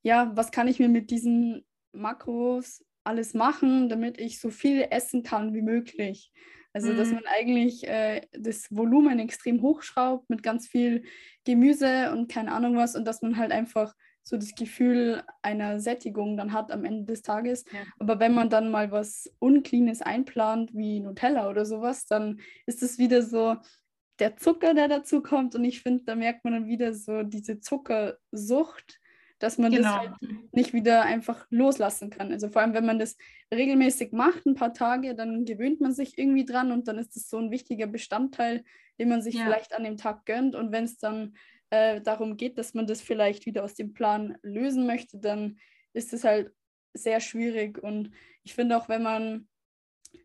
[0.03, 5.23] ja, was kann ich mir mit diesen Makros alles machen, damit ich so viel essen
[5.23, 6.31] kann wie möglich.
[6.73, 6.97] Also, mhm.
[6.97, 11.03] dass man eigentlich äh, das Volumen extrem hochschraubt mit ganz viel
[11.43, 16.37] Gemüse und keine Ahnung was und dass man halt einfach so das Gefühl einer Sättigung
[16.37, 17.65] dann hat am Ende des Tages.
[17.71, 17.79] Ja.
[17.97, 22.97] Aber wenn man dann mal was Uncleanes einplant, wie Nutella oder sowas, dann ist es
[22.97, 23.57] wieder so
[24.19, 25.55] der Zucker, der dazu kommt.
[25.55, 28.99] Und ich finde, da merkt man dann wieder so diese Zuckersucht,
[29.39, 29.87] dass man genau.
[29.87, 32.31] das halt nicht wieder einfach loslassen kann.
[32.31, 33.15] Also vor allem, wenn man das
[33.53, 37.29] regelmäßig macht, ein paar Tage, dann gewöhnt man sich irgendwie dran und dann ist es
[37.29, 38.63] so ein wichtiger Bestandteil,
[38.99, 39.45] den man sich ja.
[39.45, 40.55] vielleicht an dem Tag gönnt.
[40.55, 41.35] Und wenn es dann
[41.69, 45.57] äh, darum geht, dass man das vielleicht wieder aus dem Plan lösen möchte, dann
[45.93, 46.51] ist es halt
[46.93, 47.81] sehr schwierig.
[47.81, 48.11] Und
[48.43, 49.47] ich finde auch, wenn man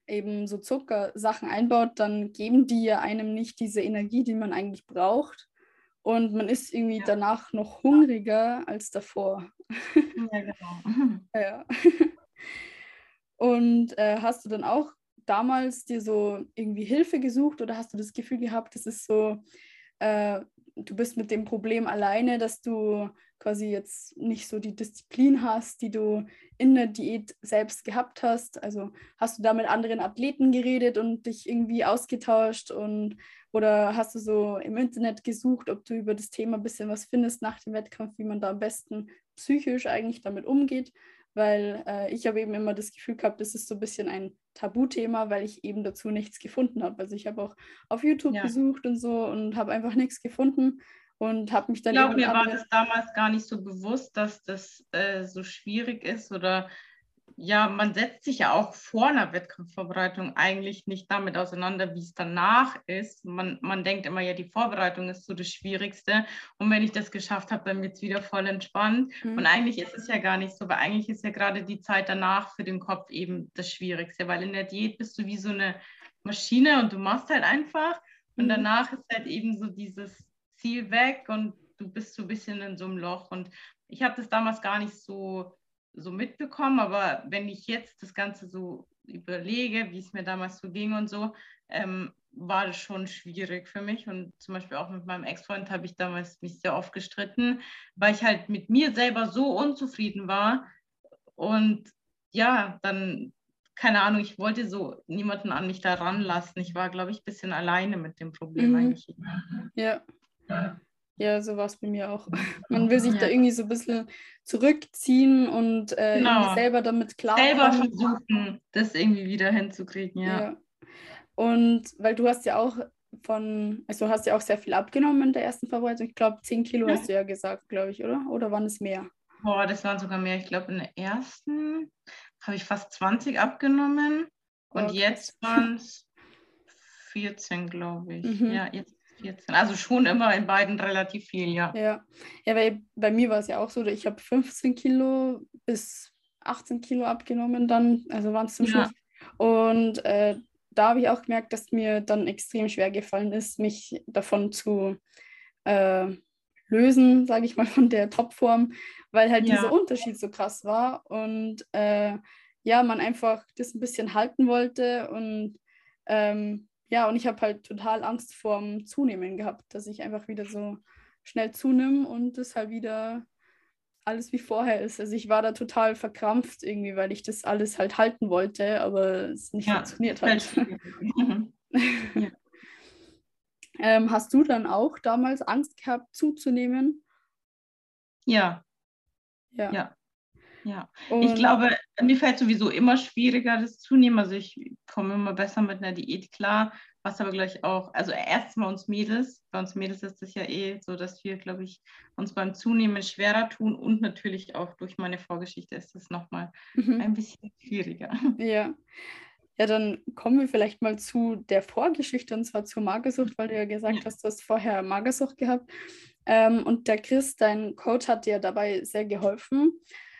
[0.06, 4.86] eben so Zuckersachen einbaut, dann geben die ja einem nicht diese Energie, die man eigentlich
[4.86, 5.48] braucht.
[6.02, 7.04] Und man ist irgendwie ja.
[7.06, 9.50] danach noch hungriger als davor.
[9.94, 11.20] Ja, genau.
[11.34, 11.64] ja.
[13.36, 14.92] Und äh, hast du dann auch
[15.26, 19.42] damals dir so irgendwie Hilfe gesucht oder hast du das Gefühl gehabt, das ist so
[19.98, 20.40] äh,
[20.76, 23.08] du bist mit dem Problem alleine, dass du
[23.38, 26.24] quasi jetzt nicht so die Disziplin hast, die du
[26.56, 28.62] in der Diät selbst gehabt hast.
[28.62, 33.16] Also hast du da mit anderen Athleten geredet und dich irgendwie ausgetauscht und
[33.52, 37.04] oder hast du so im Internet gesucht, ob du über das Thema ein bisschen was
[37.04, 40.92] findest nach dem Wettkampf, wie man da am besten psychisch eigentlich damit umgeht?
[41.34, 44.36] Weil äh, ich habe eben immer das Gefühl gehabt, das ist so ein bisschen ein
[44.54, 47.02] Tabuthema, weil ich eben dazu nichts gefunden habe.
[47.02, 47.56] Also ich habe auch
[47.88, 48.42] auf YouTube ja.
[48.42, 50.80] gesucht und so und habe einfach nichts gefunden
[51.18, 51.94] und habe mich dann.
[51.94, 56.04] Ich glaube, mir war das damals gar nicht so bewusst, dass das äh, so schwierig
[56.04, 56.68] ist oder
[57.36, 62.14] ja, man setzt sich ja auch vor einer Wettkampfvorbereitung eigentlich nicht damit auseinander, wie es
[62.14, 63.24] danach ist.
[63.24, 66.26] Man, man denkt immer, ja, die Vorbereitung ist so das Schwierigste.
[66.58, 69.12] Und wenn ich das geschafft habe, dann wird es wieder voll entspannt.
[69.24, 69.38] Mhm.
[69.38, 72.08] Und eigentlich ist es ja gar nicht so, weil eigentlich ist ja gerade die Zeit
[72.08, 75.48] danach für den Kopf eben das Schwierigste, weil in der Diät bist du wie so
[75.48, 75.74] eine
[76.22, 78.00] Maschine und du machst halt einfach.
[78.36, 78.50] Und mhm.
[78.50, 80.24] danach ist halt eben so dieses
[80.56, 83.32] Ziel weg und du bist so ein bisschen in so einem Loch.
[83.32, 83.50] Und
[83.88, 85.52] ich habe das damals gar nicht so
[85.94, 90.70] so mitbekommen, aber wenn ich jetzt das Ganze so überlege, wie es mir damals so
[90.70, 91.34] ging und so,
[91.68, 94.06] ähm, war das schon schwierig für mich.
[94.08, 97.60] Und zum Beispiel auch mit meinem Ex-Freund habe ich damals mich sehr oft gestritten,
[97.94, 100.66] weil ich halt mit mir selber so unzufrieden war.
[101.36, 101.90] Und
[102.32, 103.32] ja, dann,
[103.76, 106.60] keine Ahnung, ich wollte so niemanden an mich da ranlassen.
[106.60, 108.76] Ich war, glaube ich, ein bisschen alleine mit dem Problem mhm.
[108.76, 109.16] eigentlich.
[109.76, 110.02] Ja.
[110.48, 110.80] Ja,
[111.18, 112.28] so war es bei mir auch.
[112.68, 113.20] Man will sich ja.
[113.20, 114.08] da irgendwie so ein bisschen
[114.44, 116.54] zurückziehen und äh, genau.
[116.54, 117.48] selber damit klarkommen.
[117.48, 120.40] Selber versuchen, das irgendwie wieder hinzukriegen, ja.
[120.40, 120.56] ja.
[121.34, 122.78] Und weil du hast ja auch
[123.22, 126.08] von, also hast ja auch sehr viel abgenommen in der ersten Vorbereitung.
[126.08, 126.94] Ich glaube, 10 Kilo ja.
[126.94, 128.24] hast du ja gesagt, glaube ich, oder?
[128.30, 129.08] Oder waren es mehr?
[129.42, 130.36] Boah, das waren sogar mehr.
[130.36, 131.90] Ich glaube, in der ersten
[132.42, 134.26] habe ich fast 20 abgenommen.
[134.70, 134.96] Und okay.
[134.96, 136.08] jetzt waren es
[137.12, 138.40] 14, glaube ich.
[138.40, 138.50] Mhm.
[138.50, 139.54] Ja, jetzt 14.
[139.54, 141.72] Also schon immer in beiden relativ viel, ja.
[141.74, 142.04] Ja,
[142.44, 146.80] ja weil bei mir war es ja auch so, ich habe 15 Kilo bis 18
[146.80, 148.90] Kilo abgenommen dann, also waren es zum Schluss.
[149.38, 150.36] Und äh,
[150.70, 154.96] da habe ich auch gemerkt, dass mir dann extrem schwer gefallen ist, mich davon zu
[155.64, 156.08] äh,
[156.68, 158.72] lösen, sage ich mal, von der Topform,
[159.10, 159.56] weil halt ja.
[159.56, 162.18] dieser Unterschied so krass war und äh,
[162.62, 165.58] ja, man einfach das ein bisschen halten wollte und
[166.06, 170.44] ähm, ja, und ich habe halt total Angst vorm Zunehmen gehabt, dass ich einfach wieder
[170.44, 170.78] so
[171.24, 173.26] schnell zunehme und das halt wieder
[174.04, 175.00] alles wie vorher ist.
[175.00, 179.30] Also ich war da total verkrampft irgendwie, weil ich das alles halt halten wollte, aber
[179.30, 180.54] es nicht ja, funktioniert hat.
[182.14, 182.30] ja.
[183.80, 187.02] ähm, hast du dann auch damals Angst gehabt, zuzunehmen?
[188.24, 188.64] Ja.
[189.50, 189.72] Ja.
[189.72, 189.96] ja.
[190.64, 194.18] Ja, und ich glaube, mir fällt sowieso immer schwieriger, das Zunehmen.
[194.18, 196.72] Also ich komme immer besser mit einer Diät klar,
[197.02, 200.80] was aber gleich auch, also erstmal uns Mädels, bei uns Mädels ist es ja eh
[200.80, 201.82] so, dass wir, glaube ich,
[202.16, 207.00] uns beim Zunehmen schwerer tun und natürlich auch durch meine Vorgeschichte ist es nochmal mhm.
[207.00, 208.10] ein bisschen schwieriger.
[208.38, 208.74] Ja.
[209.56, 213.54] Ja, dann kommen wir vielleicht mal zu der Vorgeschichte und zwar zur Magersucht, weil du
[213.54, 214.04] ja gesagt ja.
[214.04, 215.70] hast, du hast vorher Magersucht gehabt.
[216.26, 219.72] Ähm, und der Chris, dein Coach, hat dir dabei sehr geholfen.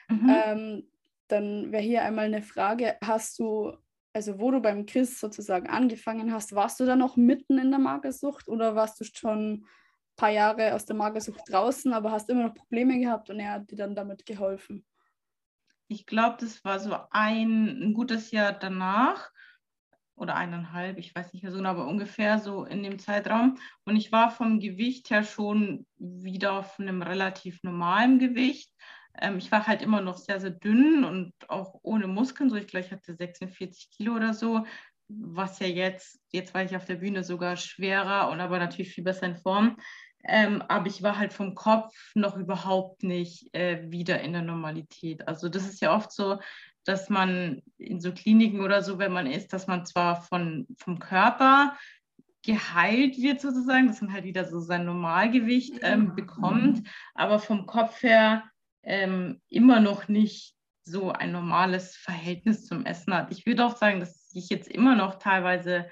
[0.08, 0.30] Mhm.
[0.30, 0.88] Ähm,
[1.28, 3.72] dann wäre hier einmal eine Frage: Hast du,
[4.12, 7.80] also wo du beim Chris sozusagen angefangen hast, warst du da noch mitten in der
[7.80, 9.66] Magersucht oder warst du schon ein
[10.16, 13.70] paar Jahre aus der Magersucht draußen, aber hast immer noch Probleme gehabt und er hat
[13.70, 14.84] dir dann damit geholfen?
[15.88, 19.30] Ich glaube, das war so ein, ein gutes Jahr danach
[20.16, 23.58] oder eineinhalb, ich weiß nicht mehr so genau, aber ungefähr so in dem Zeitraum.
[23.84, 28.70] Und ich war vom Gewicht her schon wieder auf einem relativ normalen Gewicht.
[29.20, 32.50] Ähm, ich war halt immer noch sehr, sehr dünn und auch ohne Muskeln.
[32.50, 34.64] So, ich glaube, ich hatte 46 Kilo oder so,
[35.08, 39.04] was ja jetzt, jetzt war ich auf der Bühne sogar schwerer und aber natürlich viel
[39.04, 39.76] besser in Form.
[40.26, 45.28] Ähm, aber ich war halt vom Kopf noch überhaupt nicht äh, wieder in der Normalität.
[45.28, 46.38] Also das ist ja oft so,
[46.84, 50.98] dass man in so Kliniken oder so, wenn man ist, dass man zwar von, vom
[50.98, 51.76] Körper
[52.42, 58.02] geheilt wird sozusagen, dass man halt wieder so sein Normalgewicht ähm, bekommt, aber vom Kopf
[58.02, 58.44] her
[58.84, 63.32] ähm, immer noch nicht so ein normales Verhältnis zum Essen hat.
[63.32, 65.86] Ich würde auch sagen, dass ich jetzt immer noch teilweise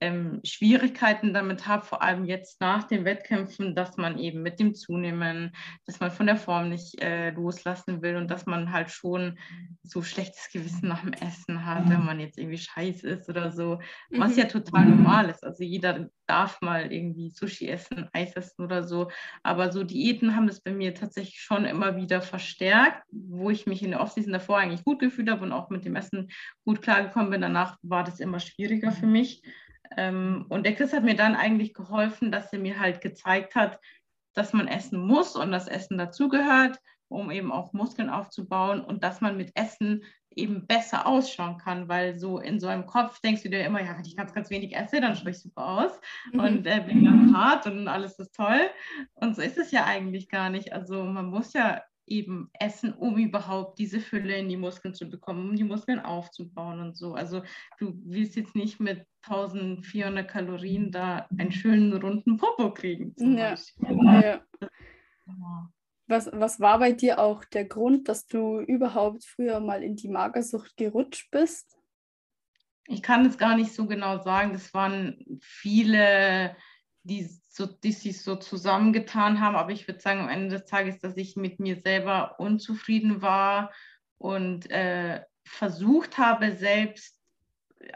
[0.00, 4.74] ähm, Schwierigkeiten damit habe, vor allem jetzt nach den Wettkämpfen, dass man eben mit dem
[4.74, 5.54] Zunehmen,
[5.86, 9.38] dass man von der Form nicht äh, loslassen will und dass man halt schon
[9.82, 13.80] so schlechtes Gewissen nach dem Essen hat, wenn man jetzt irgendwie scheiß ist oder so,
[14.10, 14.38] was mhm.
[14.38, 15.44] ja total normal ist.
[15.44, 19.10] Also jeder darf mal irgendwie Sushi essen, Eis essen oder so,
[19.42, 23.82] aber so Diäten haben das bei mir tatsächlich schon immer wieder verstärkt, wo ich mich
[23.82, 26.30] in der Offseason davor eigentlich gut gefühlt habe und auch mit dem Essen
[26.64, 27.42] gut klargekommen bin.
[27.42, 29.42] Danach war das immer schwieriger für mich.
[29.98, 33.78] Ähm, und der Chris hat mir dann eigentlich geholfen, dass er mir halt gezeigt hat,
[34.32, 39.20] dass man essen muss und das Essen dazugehört, um eben auch Muskeln aufzubauen und dass
[39.20, 40.02] man mit Essen
[40.36, 43.96] eben besser ausschauen kann, weil so in so einem Kopf denkst du dir immer, ja,
[43.96, 46.00] wenn ich ganz, ganz wenig esse, dann schaue ich super aus
[46.32, 46.40] mhm.
[46.40, 48.70] und äh, bin ganz hart und alles ist toll.
[49.14, 50.72] Und so ist es ja eigentlich gar nicht.
[50.72, 55.50] Also man muss ja eben essen, um überhaupt diese Fülle in die Muskeln zu bekommen,
[55.50, 57.14] um die Muskeln aufzubauen und so.
[57.14, 57.42] Also
[57.78, 63.14] du willst jetzt nicht mit 1400 Kalorien da einen schönen runden Popo kriegen.
[63.18, 64.40] Ja.
[65.26, 65.70] ja.
[66.12, 70.08] Was, was war bei dir auch der Grund, dass du überhaupt früher mal in die
[70.08, 71.78] Magersucht gerutscht bist?
[72.86, 74.52] Ich kann es gar nicht so genau sagen.
[74.52, 76.54] Das waren viele
[77.02, 79.56] die, so, die sich so zusammengetan haben.
[79.56, 83.72] Aber ich würde sagen, am Ende des Tages, dass ich mit mir selber unzufrieden war
[84.18, 87.18] und äh, versucht habe, selbst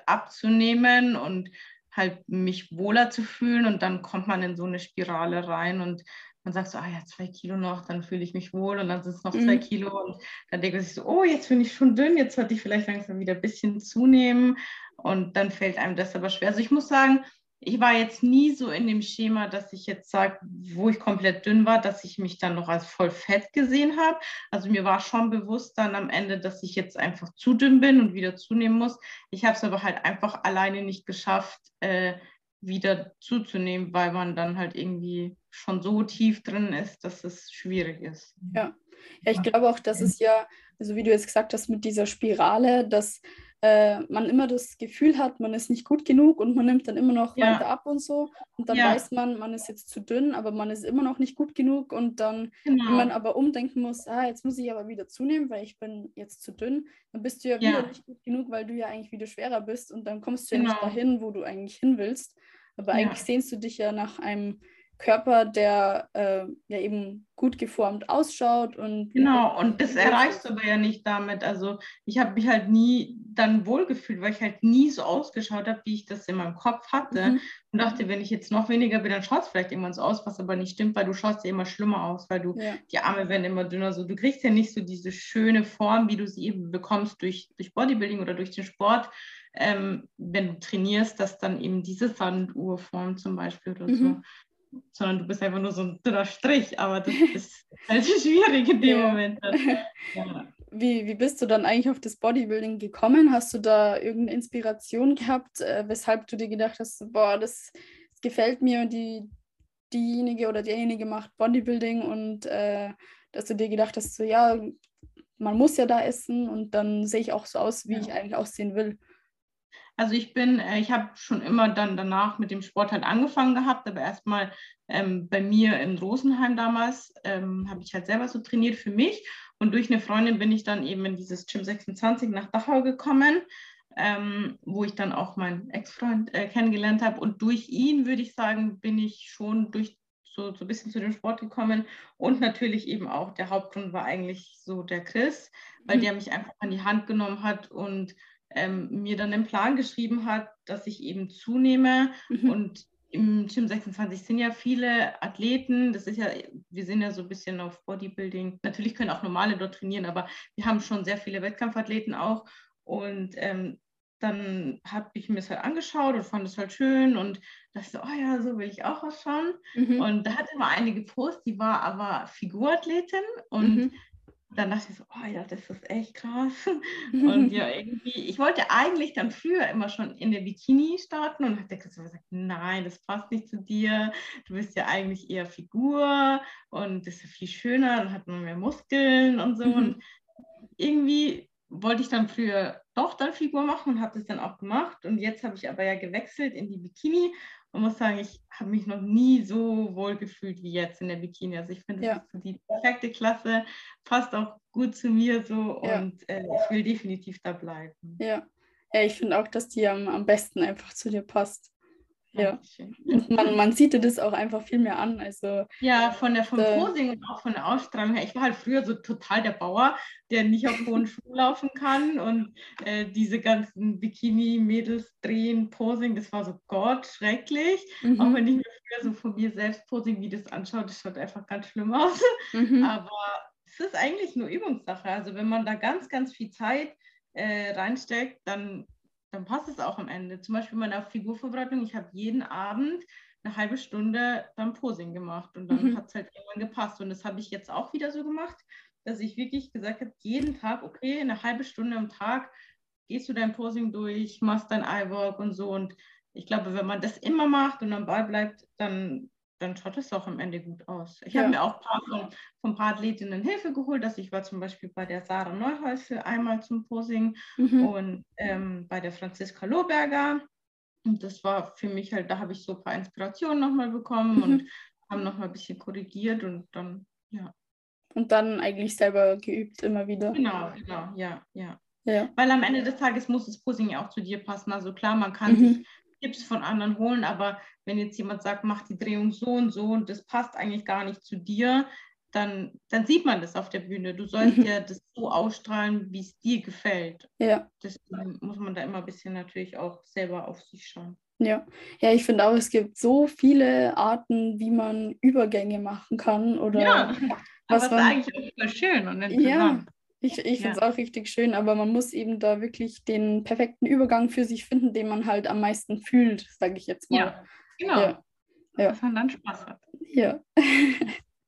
[0.07, 1.51] abzunehmen und
[1.93, 3.67] halt mich wohler zu fühlen.
[3.67, 6.03] Und dann kommt man in so eine Spirale rein und
[6.47, 9.03] man sagt so, ah ja, zwei Kilo noch, dann fühle ich mich wohl und dann
[9.03, 9.45] sind es noch mhm.
[9.45, 10.17] zwei Kilo und
[10.51, 13.19] dann denke ich so, oh, jetzt bin ich schon dünn, jetzt sollte ich vielleicht langsam
[13.19, 14.57] wieder ein bisschen zunehmen
[14.97, 16.49] und dann fällt einem das aber schwer.
[16.49, 17.25] Also ich muss sagen,
[17.59, 20.39] ich war jetzt nie so in dem Schema, dass ich jetzt sage,
[20.73, 24.21] wo ich komplett dünn war, dass ich mich dann noch als voll fett gesehen habe.
[24.53, 28.01] Also mir war schon bewusst dann am Ende, dass ich jetzt einfach zu dünn bin
[28.01, 28.97] und wieder zunehmen muss.
[29.33, 32.15] Ich habe es aber halt einfach alleine nicht geschafft, äh,
[32.61, 38.03] wieder zuzunehmen, weil man dann halt irgendwie schon so tief drin ist, dass es schwierig
[38.03, 38.35] ist.
[38.55, 38.75] Ja,
[39.23, 40.47] ja ich glaube auch, dass es ja,
[40.79, 43.21] also wie du jetzt gesagt hast, mit dieser Spirale, dass
[43.67, 46.97] äh, man immer das Gefühl hat, man ist nicht gut genug und man nimmt dann
[46.97, 47.55] immer noch ja.
[47.55, 48.31] weiter ab und so.
[48.57, 48.95] Und dann ja.
[48.95, 51.93] weiß man, man ist jetzt zu dünn, aber man ist immer noch nicht gut genug.
[51.93, 52.85] Und dann, genau.
[52.87, 56.13] wenn man aber umdenken muss, ah, jetzt muss ich aber wieder zunehmen, weil ich bin
[56.15, 57.71] jetzt zu dünn, dann bist du ja, ja.
[57.71, 60.57] wieder nicht gut genug, weil du ja eigentlich wieder schwerer bist und dann kommst du
[60.57, 60.69] genau.
[60.69, 60.95] ja nicht genau.
[60.95, 62.37] dahin, wo du eigentlich hin willst.
[62.77, 64.61] Aber eigentlich sehnst du dich ja nach einem
[64.99, 70.65] Körper, der äh, ja eben gut geformt ausschaut und genau und das erreichst du aber
[70.65, 71.45] ja nicht damit.
[71.45, 75.83] Also ich habe mich halt nie dann wohlgefühlt, weil ich halt nie so ausgeschaut habe,
[75.85, 77.41] wie ich das in meinem Kopf hatte mhm.
[77.73, 80.25] und dachte, wenn ich jetzt noch weniger bin, dann schaut es vielleicht irgendwann so aus,
[80.25, 82.75] was aber nicht stimmt, weil du schaust ja immer schlimmer aus, weil du ja.
[82.91, 86.17] die Arme werden immer dünner, so du kriegst ja nicht so diese schöne Form, wie
[86.17, 89.11] du sie eben bekommst durch durch Bodybuilding oder durch den Sport.
[89.59, 93.97] Ähm, wenn du trainierst, dass dann eben diese Sanduhrform zum Beispiel oder mhm.
[93.97, 94.21] so
[94.93, 98.81] sondern du bist einfach nur so ein dünner Strich, aber das ist halt schwierig in
[98.81, 99.09] dem ja.
[99.09, 99.41] Moment.
[100.15, 100.47] Ja.
[100.71, 103.33] Wie, wie bist du dann eigentlich auf das Bodybuilding gekommen?
[103.33, 108.21] Hast du da irgendeine Inspiration gehabt, äh, weshalb du dir gedacht hast, boah, das, das
[108.21, 109.23] gefällt mir und die,
[109.93, 112.91] diejenige oder derjenige macht Bodybuilding und äh,
[113.33, 114.59] dass du dir gedacht hast, so ja,
[115.39, 118.01] man muss ja da essen und dann sehe ich auch so aus, wie ja.
[118.01, 118.99] ich eigentlich aussehen will.
[119.97, 123.55] Also ich bin, äh, ich habe schon immer dann danach mit dem Sport halt angefangen
[123.55, 124.53] gehabt, aber erstmal
[124.89, 129.27] ähm, bei mir in Rosenheim damals ähm, habe ich halt selber so trainiert für mich
[129.59, 133.41] und durch eine Freundin bin ich dann eben in dieses Gym 26 nach Dachau gekommen,
[133.97, 138.35] ähm, wo ich dann auch meinen Ex-Freund äh, kennengelernt habe und durch ihn würde ich
[138.35, 139.99] sagen, bin ich schon durch
[140.37, 141.87] so, so ein bisschen zu dem Sport gekommen.
[142.19, 145.51] Und natürlich eben auch der Hauptgrund war eigentlich so der Chris,
[145.85, 146.03] weil mhm.
[146.03, 148.15] der mich einfach an die Hand genommen hat und
[148.57, 152.11] ähm, mir dann einen Plan geschrieben hat, dass ich eben zunehme.
[152.29, 152.51] Mhm.
[152.51, 155.93] Und im Gym 26 sind ja viele Athleten.
[155.93, 156.27] Das ist ja,
[156.71, 158.59] wir sind ja so ein bisschen auf Bodybuilding.
[158.63, 162.45] Natürlich können auch normale dort trainieren, aber wir haben schon sehr viele Wettkampfathleten auch.
[162.85, 163.79] Und ähm,
[164.21, 167.41] dann habe ich mir das halt angeschaut und fand es halt schön und
[167.75, 169.55] dachte so, oh ja, so will ich auch ausschauen.
[169.75, 170.01] Mhm.
[170.01, 173.93] Und da hatte immer eine gepostet, die war aber Figurathletin und mhm.
[174.51, 176.53] Dann dachte ich so, oh ja, das ist echt krass.
[177.13, 181.59] Und ja, irgendwie, ich wollte eigentlich dann früher immer schon in der Bikini starten und
[181.61, 184.13] hat der Christoph gesagt, nein, das passt nicht zu dir.
[184.47, 188.57] Du bist ja eigentlich eher Figur und das ist viel schöner, dann hat man mehr
[188.57, 189.67] Muskeln und so.
[189.67, 189.75] Mhm.
[189.75, 190.03] Und
[190.77, 195.05] irgendwie wollte ich dann früher doch dann Figur machen und habe das dann auch gemacht.
[195.05, 197.35] Und jetzt habe ich aber ja gewechselt in die Bikini
[197.77, 201.17] und muss sagen, ich habe mich noch nie so wohl gefühlt wie jetzt in der
[201.17, 201.59] Bikini.
[201.59, 202.23] Also ich finde, das ja.
[202.23, 203.65] ist so die perfekte Klasse,
[204.05, 206.01] passt auch gut zu mir so ja.
[206.01, 207.95] und äh, ich will definitiv da bleiben.
[208.19, 208.47] Ja,
[208.95, 211.71] ja ich finde auch, dass die am, am besten einfach zu dir passt.
[212.37, 212.59] Ja.
[213.29, 215.21] Man, man sieht dir das auch einfach viel mehr an.
[215.21, 218.25] Also, ja, von der vom äh, Posing und auch von der Ausstrahlung her.
[218.25, 219.97] Ich war halt früher so total der Bauer,
[220.31, 222.19] der nicht auf hohen Schuhen laufen kann.
[222.19, 227.81] Und äh, diese ganzen Bikini-Mädels drehen, Posing, das war so Gott, schrecklich.
[228.03, 228.21] Mhm.
[228.21, 231.69] Auch wenn ich mir früher so von mir selbst Posing-Videos anschaue, das schaut einfach ganz
[231.69, 232.21] schlimm aus.
[232.53, 232.85] Mhm.
[232.85, 233.11] Aber
[233.65, 235.09] es ist eigentlich nur Übungssache.
[235.09, 236.95] Also wenn man da ganz, ganz viel Zeit
[237.33, 238.87] äh, reinsteckt, dann
[239.37, 240.41] dann passt es auch am Ende.
[240.41, 243.05] Zum Beispiel meine Figurvorbereitung, ich habe jeden Abend
[243.45, 245.97] eine halbe Stunde dann Posing gemacht und dann mhm.
[245.97, 247.01] hat es halt irgendwann gepasst.
[247.03, 248.57] Und das habe ich jetzt auch wieder so gemacht,
[249.05, 252.51] dass ich wirklich gesagt habe, jeden Tag, okay, eine halbe Stunde am Tag
[253.09, 255.71] gehst du dein Posing durch, machst dein Eye-Work und so.
[255.71, 255.95] Und
[256.33, 260.13] ich glaube, wenn man das immer macht und am Ball bleibt, dann dann schaut es
[260.13, 261.21] auch am Ende gut aus.
[261.25, 261.43] Ich ja.
[261.43, 264.05] habe mir auch paar von, von ein paar Athletinnen Hilfe geholt.
[264.05, 267.87] Dass ich war zum Beispiel bei der Sarah Neuhäusel einmal zum Posing mhm.
[267.87, 270.41] und ähm, bei der Franziska Lohberger.
[271.07, 274.37] Und das war für mich halt, da habe ich so ein paar Inspirationen nochmal bekommen
[274.37, 274.43] mhm.
[274.43, 274.69] und
[275.11, 277.53] haben nochmal ein bisschen korrigiert und dann, ja.
[278.15, 280.33] Und dann eigentlich selber geübt immer wieder.
[280.33, 281.79] Genau, genau, ja, ja.
[282.05, 282.29] ja.
[282.35, 284.73] Weil am Ende des Tages muss das Posing ja auch zu dir passen.
[284.73, 285.59] Also klar, man kann mhm.
[285.59, 285.89] sich
[286.21, 289.87] Tipps von anderen holen, aber wenn jetzt jemand sagt, mach die Drehung so und so
[289.87, 291.87] und das passt eigentlich gar nicht zu dir,
[292.33, 294.15] dann, dann sieht man das auf der Bühne.
[294.15, 294.65] Du sollst mhm.
[294.65, 297.29] ja das so ausstrahlen, wie es dir gefällt.
[297.39, 297.71] Ja.
[297.83, 301.17] Deswegen muss man da immer ein bisschen natürlich auch selber auf sich schauen.
[301.39, 301.67] Ja,
[302.01, 306.59] ja, ich finde auch, es gibt so viele Arten, wie man Übergänge machen kann.
[306.59, 307.17] Oder ja,
[307.69, 309.43] was aber man, ist eigentlich auch voll schön und interessant.
[309.43, 309.85] Ja,
[310.21, 310.91] ich, ich finde es ja.
[310.91, 314.93] auch richtig schön, aber man muss eben da wirklich den perfekten Übergang für sich finden,
[314.93, 317.19] den man halt am meisten fühlt, sage ich jetzt mal.
[317.19, 317.45] Ja,
[317.79, 318.01] genau.
[318.01, 318.23] Ja.
[318.79, 318.89] Ja.
[318.89, 319.81] Dass man dann Spaß hat.
[320.13, 320.41] Ja.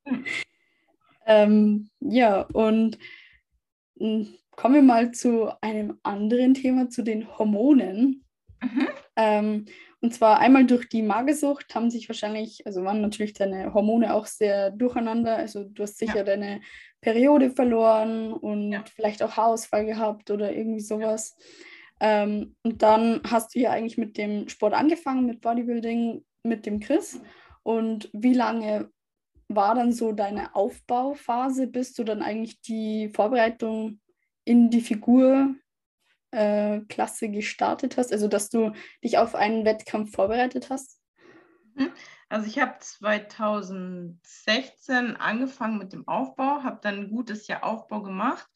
[0.07, 0.25] hm.
[1.27, 2.99] ähm, ja, und
[3.99, 8.25] hm, kommen wir mal zu einem anderen Thema, zu den Hormonen.
[8.61, 8.89] Mhm.
[9.17, 9.65] Ähm,
[10.01, 14.27] und zwar einmal durch die Magersucht haben sich wahrscheinlich, also waren natürlich deine Hormone auch
[14.27, 15.37] sehr durcheinander.
[15.37, 16.25] Also du hast sicher ja.
[16.25, 16.61] deine
[17.01, 18.85] Periode verloren und ja.
[18.95, 21.37] vielleicht auch Haarausfall gehabt oder irgendwie sowas.
[22.01, 26.81] Ähm, und dann hast du ja eigentlich mit dem Sport angefangen, mit Bodybuilding, mit dem
[26.81, 27.21] Chris.
[27.63, 28.91] Und wie lange
[29.49, 34.01] war dann so deine Aufbauphase, bis du dann eigentlich die Vorbereitung
[34.45, 35.55] in die Figur
[36.31, 38.73] äh, gestartet hast, also dass du
[39.03, 41.01] dich auf einen Wettkampf vorbereitet hast?
[42.29, 48.47] Also ich habe 2016 angefangen mit dem Aufbau, habe dann ein gutes Jahr Aufbau gemacht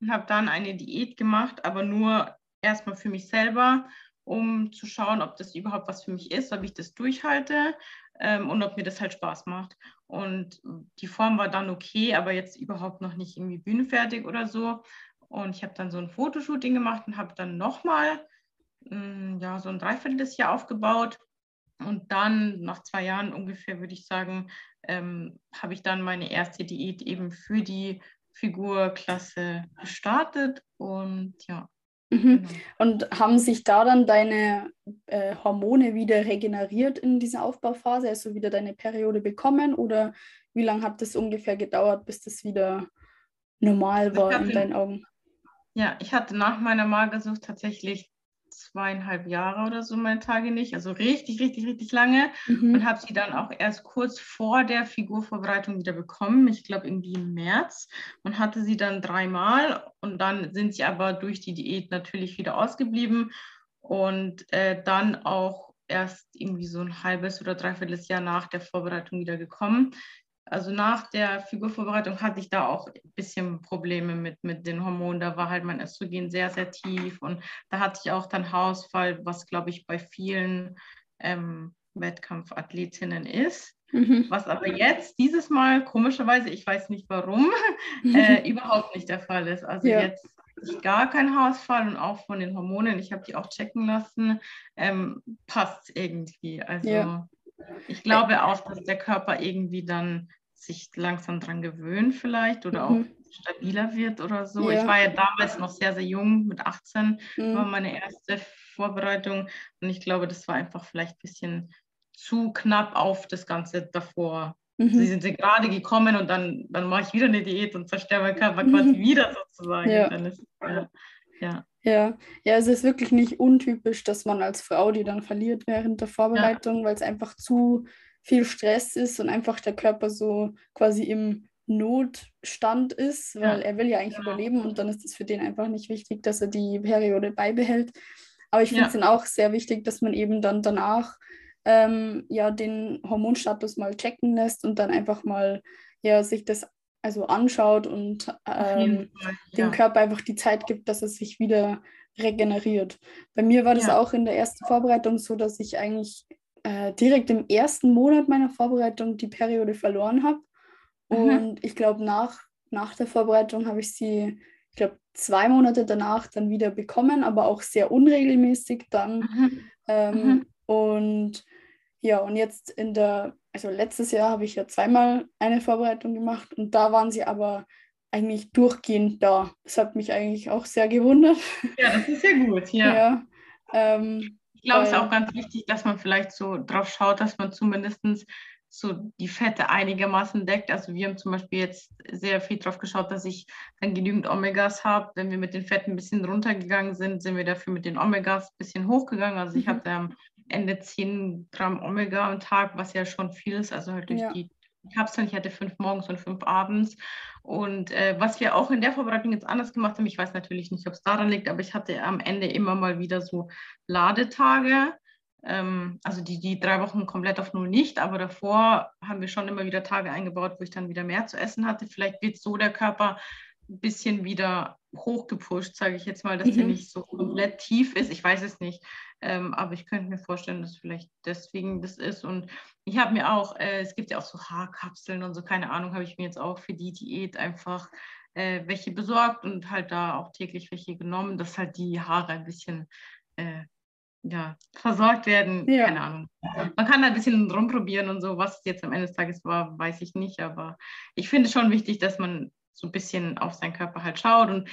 [0.00, 3.88] und habe dann eine Diät gemacht, aber nur erstmal für mich selber,
[4.24, 7.74] um zu schauen, ob das überhaupt was für mich ist, ob ich das durchhalte
[8.20, 9.78] ähm, und ob mir das halt Spaß macht.
[10.06, 10.60] Und
[10.98, 14.82] die Form war dann okay, aber jetzt überhaupt noch nicht irgendwie bühnenfertig oder so.
[15.28, 18.26] Und ich habe dann so ein Fotoshooting gemacht und habe dann nochmal
[18.80, 21.18] mm, ja, so ein Dreivierteljahr aufgebaut
[21.86, 24.50] Und dann, nach zwei Jahren ungefähr, würde ich sagen,
[24.86, 28.02] ähm, habe ich dann meine erste Diät eben für die
[28.34, 30.62] Figurklasse gestartet.
[30.78, 31.68] Und ja.
[32.10, 32.42] Mhm.
[32.42, 32.48] Genau.
[32.78, 34.70] Und haben sich da dann deine
[35.06, 38.08] äh, Hormone wieder regeneriert in dieser Aufbauphase?
[38.08, 39.74] Also wieder deine Periode bekommen?
[39.74, 40.12] Oder
[40.54, 42.86] wie lange hat das ungefähr gedauert, bis das wieder
[43.60, 45.06] normal war hatte, in deinen Augen?
[45.74, 48.10] Ja, ich hatte nach meiner Magersucht tatsächlich
[48.58, 52.74] zweieinhalb Jahre oder so meine Tage nicht, also richtig, richtig, richtig lange mhm.
[52.74, 57.14] und habe sie dann auch erst kurz vor der Figurvorbereitung wieder bekommen, ich glaube irgendwie
[57.14, 57.88] im März
[58.22, 62.56] und hatte sie dann dreimal und dann sind sie aber durch die Diät natürlich wieder
[62.56, 63.32] ausgeblieben
[63.80, 69.20] und äh, dann auch erst irgendwie so ein halbes oder dreiviertel Jahr nach der Vorbereitung
[69.20, 69.94] wieder gekommen.
[70.52, 75.18] Also nach der Figurvorbereitung hatte ich da auch ein bisschen Probleme mit, mit den Hormonen.
[75.18, 79.24] Da war halt mein Östrogen sehr, sehr tief und da hatte ich auch dann Haarausfall,
[79.24, 80.76] was glaube ich bei vielen
[81.20, 83.74] ähm, Wettkampfathletinnen ist.
[83.92, 84.26] Mhm.
[84.28, 87.50] Was aber jetzt dieses Mal komischerweise, ich weiß nicht warum,
[88.04, 89.64] äh, überhaupt nicht der Fall ist.
[89.64, 90.02] Also ja.
[90.02, 90.28] jetzt
[90.60, 94.38] ich gar keinen Haarausfall und auch von den Hormonen, ich habe die auch checken lassen,
[94.76, 96.62] ähm, passt irgendwie.
[96.62, 97.28] Also ja.
[97.88, 100.28] ich glaube auch, dass der Körper irgendwie dann
[100.62, 103.02] sich langsam dran gewöhnt vielleicht oder mhm.
[103.02, 104.70] auch stabiler wird oder so.
[104.70, 104.80] Ja.
[104.80, 107.54] Ich war ja damals noch sehr, sehr jung, mit 18 mhm.
[107.54, 108.38] war meine erste
[108.74, 109.48] Vorbereitung
[109.80, 111.74] und ich glaube, das war einfach vielleicht ein bisschen
[112.12, 114.56] zu knapp auf das Ganze davor.
[114.78, 114.90] Mhm.
[114.90, 118.36] Sie sind gerade gekommen und dann, dann mache ich wieder eine Diät und zerstöre meinen
[118.36, 118.98] Körper quasi mhm.
[118.98, 119.90] wieder sozusagen.
[119.90, 120.06] Ja.
[120.06, 120.90] Ist, ja.
[121.40, 121.66] ja.
[121.84, 126.00] Ja, ja, es ist wirklich nicht untypisch, dass man als Frau die dann verliert während
[126.00, 127.86] der Vorbereitung, weil es einfach zu
[128.22, 133.64] viel Stress ist und einfach der Körper so quasi im Notstand ist, weil ja.
[133.66, 134.22] er will ja eigentlich ja.
[134.22, 137.92] überleben und dann ist es für den einfach nicht wichtig, dass er die Periode beibehält.
[138.50, 139.00] Aber ich finde es ja.
[139.00, 141.16] dann auch sehr wichtig, dass man eben dann danach
[141.64, 145.62] ähm, ja den Hormonstatus mal checken lässt und dann einfach mal
[146.02, 146.66] ja sich das
[147.02, 149.10] also anschaut und ähm,
[149.56, 151.82] dem Körper einfach die Zeit gibt, dass er sich wieder
[152.18, 152.98] regeneriert.
[153.34, 156.26] Bei mir war das auch in der ersten Vorbereitung so, dass ich eigentlich
[156.62, 160.38] äh, direkt im ersten Monat meiner Vorbereitung die Periode verloren habe.
[161.08, 161.58] Und mhm.
[161.62, 162.40] ich glaube, nach,
[162.70, 164.40] nach der Vorbereitung habe ich sie,
[164.70, 169.20] ich glaube, zwei Monate danach dann wieder bekommen, aber auch sehr unregelmäßig dann.
[169.20, 169.60] Mhm.
[169.88, 170.46] Ähm, mhm.
[170.66, 171.44] Und
[172.00, 176.54] ja, und jetzt in der, also letztes Jahr habe ich ja zweimal eine Vorbereitung gemacht
[176.54, 177.66] und da waren sie aber
[178.10, 179.52] eigentlich durchgehend da.
[179.64, 181.38] Das hat mich eigentlich auch sehr gewundert.
[181.78, 182.94] Ja, das ist ja gut, ja.
[182.94, 183.26] ja
[183.72, 187.36] ähm, ich glaube, es ist auch ganz wichtig, dass man vielleicht so drauf schaut, dass
[187.36, 188.00] man zumindest
[188.68, 190.70] so die Fette einigermaßen deckt.
[190.70, 193.46] Also wir haben zum Beispiel jetzt sehr viel drauf geschaut, dass ich
[193.80, 195.10] dann genügend Omegas habe.
[195.16, 198.50] Wenn wir mit den Fetten ein bisschen runtergegangen sind, sind wir dafür mit den Omegas
[198.50, 199.38] ein bisschen hochgegangen.
[199.38, 199.70] Also ich mhm.
[199.70, 200.14] hatte am
[200.48, 203.72] Ende 10 Gramm Omega am Tag, was ja schon viel ist.
[203.72, 204.32] Also halt durch ja.
[204.32, 204.48] die
[204.90, 205.26] Kapseln.
[205.26, 206.96] Ich hatte fünf morgens und fünf abends.
[207.42, 210.70] Und äh, was wir auch in der Vorbereitung jetzt anders gemacht haben, ich weiß natürlich
[210.70, 213.48] nicht, ob es daran liegt, aber ich hatte am Ende immer mal wieder so
[213.86, 214.92] Ladetage.
[215.44, 219.48] Ähm, also die, die drei Wochen komplett auf Null nicht, aber davor haben wir schon
[219.48, 221.86] immer wieder Tage eingebaut, wo ich dann wieder mehr zu essen hatte.
[221.86, 223.18] Vielleicht wird so der Körper
[223.68, 226.56] ein bisschen wieder hochgepusht, sage ich jetzt mal, dass mhm.
[226.56, 228.10] der nicht so komplett tief ist.
[228.10, 228.82] Ich weiß es nicht,
[229.20, 232.24] ähm, aber ich könnte mir vorstellen, dass vielleicht deswegen das ist.
[232.24, 232.50] Und
[232.84, 235.94] ich habe mir auch, äh, es gibt ja auch so Haarkapseln und so, keine Ahnung,
[235.94, 237.88] habe ich mir jetzt auch für die Diät einfach
[238.34, 242.44] äh, welche besorgt und halt da auch täglich welche genommen, dass halt die Haare ein
[242.44, 242.88] bisschen
[243.36, 243.64] äh,
[244.22, 245.70] ja, versorgt werden.
[245.70, 245.86] Ja.
[245.86, 246.28] Keine Ahnung.
[246.76, 248.38] Man kann da ein bisschen rumprobieren und so.
[248.38, 250.40] Was jetzt am Ende des Tages war, weiß ich nicht.
[250.40, 250.78] Aber
[251.14, 254.48] ich finde es schon wichtig, dass man so ein bisschen auf seinen Körper halt schaut.
[254.50, 254.68] Und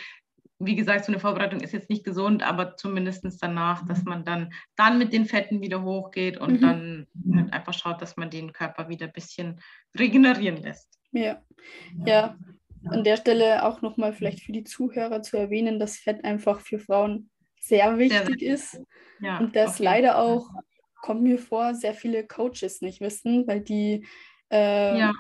[0.60, 4.52] wie gesagt, so eine Vorbereitung ist jetzt nicht gesund, aber zumindest danach, dass man dann,
[4.76, 6.62] dann mit den Fetten wieder hochgeht und mhm.
[6.62, 9.62] dann halt einfach schaut, dass man den Körper wieder ein bisschen
[9.98, 11.00] regenerieren lässt.
[11.12, 11.42] Ja,
[12.06, 12.38] ja.
[12.86, 16.80] An der Stelle auch nochmal vielleicht für die Zuhörer zu erwähnen, dass Fett einfach für
[16.80, 17.30] Frauen
[17.60, 18.82] sehr wichtig sehr ist.
[19.22, 20.50] Ja, und das leider auch,
[21.02, 24.06] kommt mir vor, sehr viele Coaches nicht wissen, weil die
[24.52, 25.14] äh, ja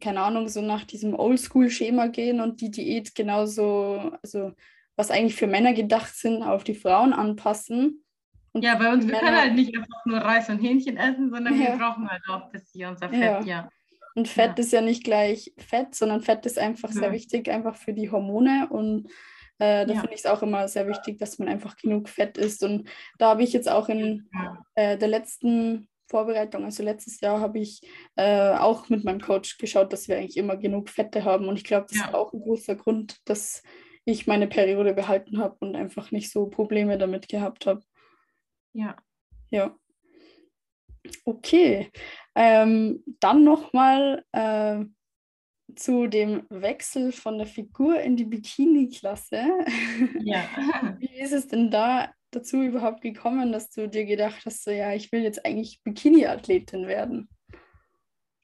[0.00, 4.52] keine Ahnung, so nach diesem Oldschool-Schema gehen und die Diät genauso, also
[4.96, 8.04] was eigentlich für Männer gedacht sind, auf die Frauen anpassen.
[8.52, 11.60] Und ja, bei uns, wir können halt nicht einfach nur Reis und Hähnchen essen, sondern
[11.60, 11.72] ja.
[11.72, 13.40] wir brauchen halt auch ein bisschen unser Fett, ja.
[13.42, 13.68] ja.
[14.14, 14.64] Und Fett ja.
[14.64, 18.66] ist ja nicht gleich Fett, sondern Fett ist einfach sehr wichtig, einfach für die Hormone.
[18.68, 19.08] Und
[19.58, 22.64] äh, da finde ich es auch immer sehr wichtig, dass man einfach genug Fett isst.
[22.64, 22.88] Und
[23.18, 24.28] da habe ich jetzt auch in
[24.74, 27.80] äh, der letzten Vorbereitung, also letztes Jahr habe ich
[28.16, 31.48] äh, auch mit meinem Coach geschaut, dass wir eigentlich immer genug Fette haben.
[31.48, 32.06] Und ich glaube, das ja.
[32.06, 33.62] ist auch ein großer Grund, dass
[34.04, 37.82] ich meine Periode behalten habe und einfach nicht so Probleme damit gehabt habe.
[38.72, 38.96] Ja.
[39.50, 39.76] Ja.
[41.24, 41.90] Okay,
[42.34, 44.84] ähm, dann nochmal äh,
[45.74, 49.42] zu dem Wechsel von der Figur in die Bikini-Klasse.
[50.20, 50.44] Ja.
[50.98, 54.92] Wie ist es denn da dazu überhaupt gekommen, dass du dir gedacht hast, so, ja,
[54.92, 57.28] ich will jetzt eigentlich Bikini-Athletin werden?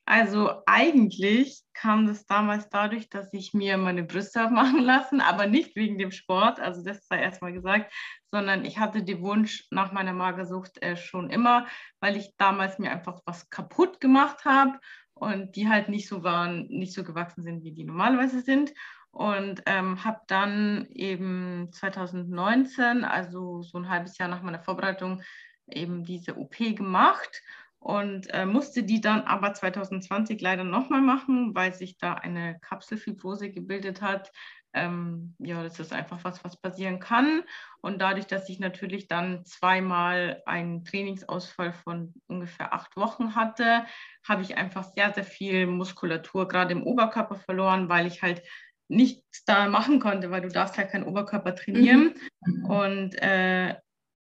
[0.07, 5.47] Also eigentlich kam das damals dadurch, dass ich mir meine Brüste habe machen lassen, aber
[5.47, 7.93] nicht wegen dem Sport, also das sei erstmal gesagt,
[8.31, 11.67] sondern ich hatte den Wunsch nach meiner Magersucht äh, schon immer,
[12.01, 14.79] weil ich damals mir einfach was kaputt gemacht habe
[15.15, 18.75] und die halt nicht so waren, nicht so gewachsen sind, wie die normalerweise sind.
[19.15, 25.23] Und ähm, habe dann eben 2019, also so ein halbes Jahr nach meiner Vorbereitung,
[25.69, 27.41] eben diese OP gemacht
[27.79, 33.51] und äh, musste die dann aber 2020 leider nochmal machen, weil sich da eine Kapselfibrose
[33.51, 34.33] gebildet hat.
[34.73, 37.45] Ähm, ja, das ist einfach was, was passieren kann.
[37.81, 43.85] Und dadurch, dass ich natürlich dann zweimal einen Trainingsausfall von ungefähr acht Wochen hatte,
[44.27, 48.43] habe ich einfach sehr, sehr viel Muskulatur gerade im Oberkörper verloren, weil ich halt
[48.89, 52.15] nichts da machen konnte, weil du darfst halt keinen Oberkörper trainieren.
[52.45, 52.65] Mhm.
[52.65, 53.75] Und äh,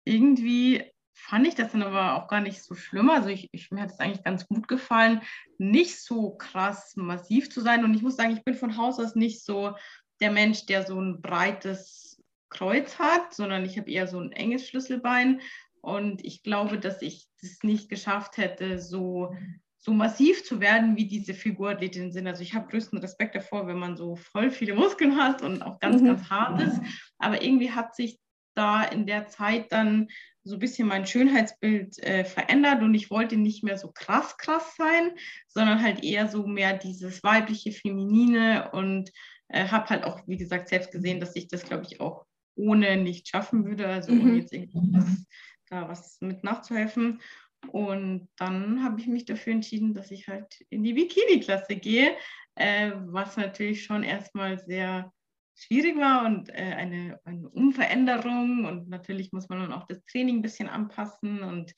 [0.05, 0.85] irgendwie
[1.15, 3.09] fand ich das dann aber auch gar nicht so schlimm.
[3.11, 5.23] Also ich, ich, mir hat es eigentlich ganz gut gefallen,
[5.59, 7.85] nicht so krass massiv zu sein.
[7.85, 9.75] Und ich muss sagen, ich bin von Haus aus nicht so
[10.21, 14.69] der Mensch, der so ein breites Kreuz hat, sondern ich habe eher so ein enges
[14.69, 15.41] Schlüsselbein.
[15.81, 19.37] Und ich glaube, dass ich es nicht geschafft hätte, so,
[19.85, 22.27] so massiv zu werden, wie diese Figurathletinnen sind.
[22.27, 25.79] Also ich habe größten Respekt davor, wenn man so voll viele Muskeln hat und auch
[25.79, 26.07] ganz, mhm.
[26.07, 26.81] ganz hart ist.
[27.19, 28.19] Aber irgendwie hat sich
[28.55, 30.09] da in der Zeit dann
[30.43, 34.75] so ein bisschen mein Schönheitsbild äh, verändert und ich wollte nicht mehr so krass, krass
[34.77, 35.13] sein,
[35.49, 39.11] sondern halt eher so mehr dieses weibliche, feminine und
[39.49, 42.25] äh, habe halt auch, wie gesagt, selbst gesehen, dass ich das, glaube ich, auch
[42.57, 44.21] ohne nicht schaffen würde, also mhm.
[44.23, 45.27] ohne jetzt irgendwas
[45.71, 47.21] da was mit nachzuhelfen.
[47.69, 52.17] Und dann habe ich mich dafür entschieden, dass ich halt in die Bikini-Klasse gehe,
[52.55, 55.13] äh, was natürlich schon erstmal sehr
[55.57, 58.65] schwierig war und äh, eine, eine Umveränderung.
[58.65, 61.73] Und natürlich muss man dann auch das Training ein bisschen anpassen und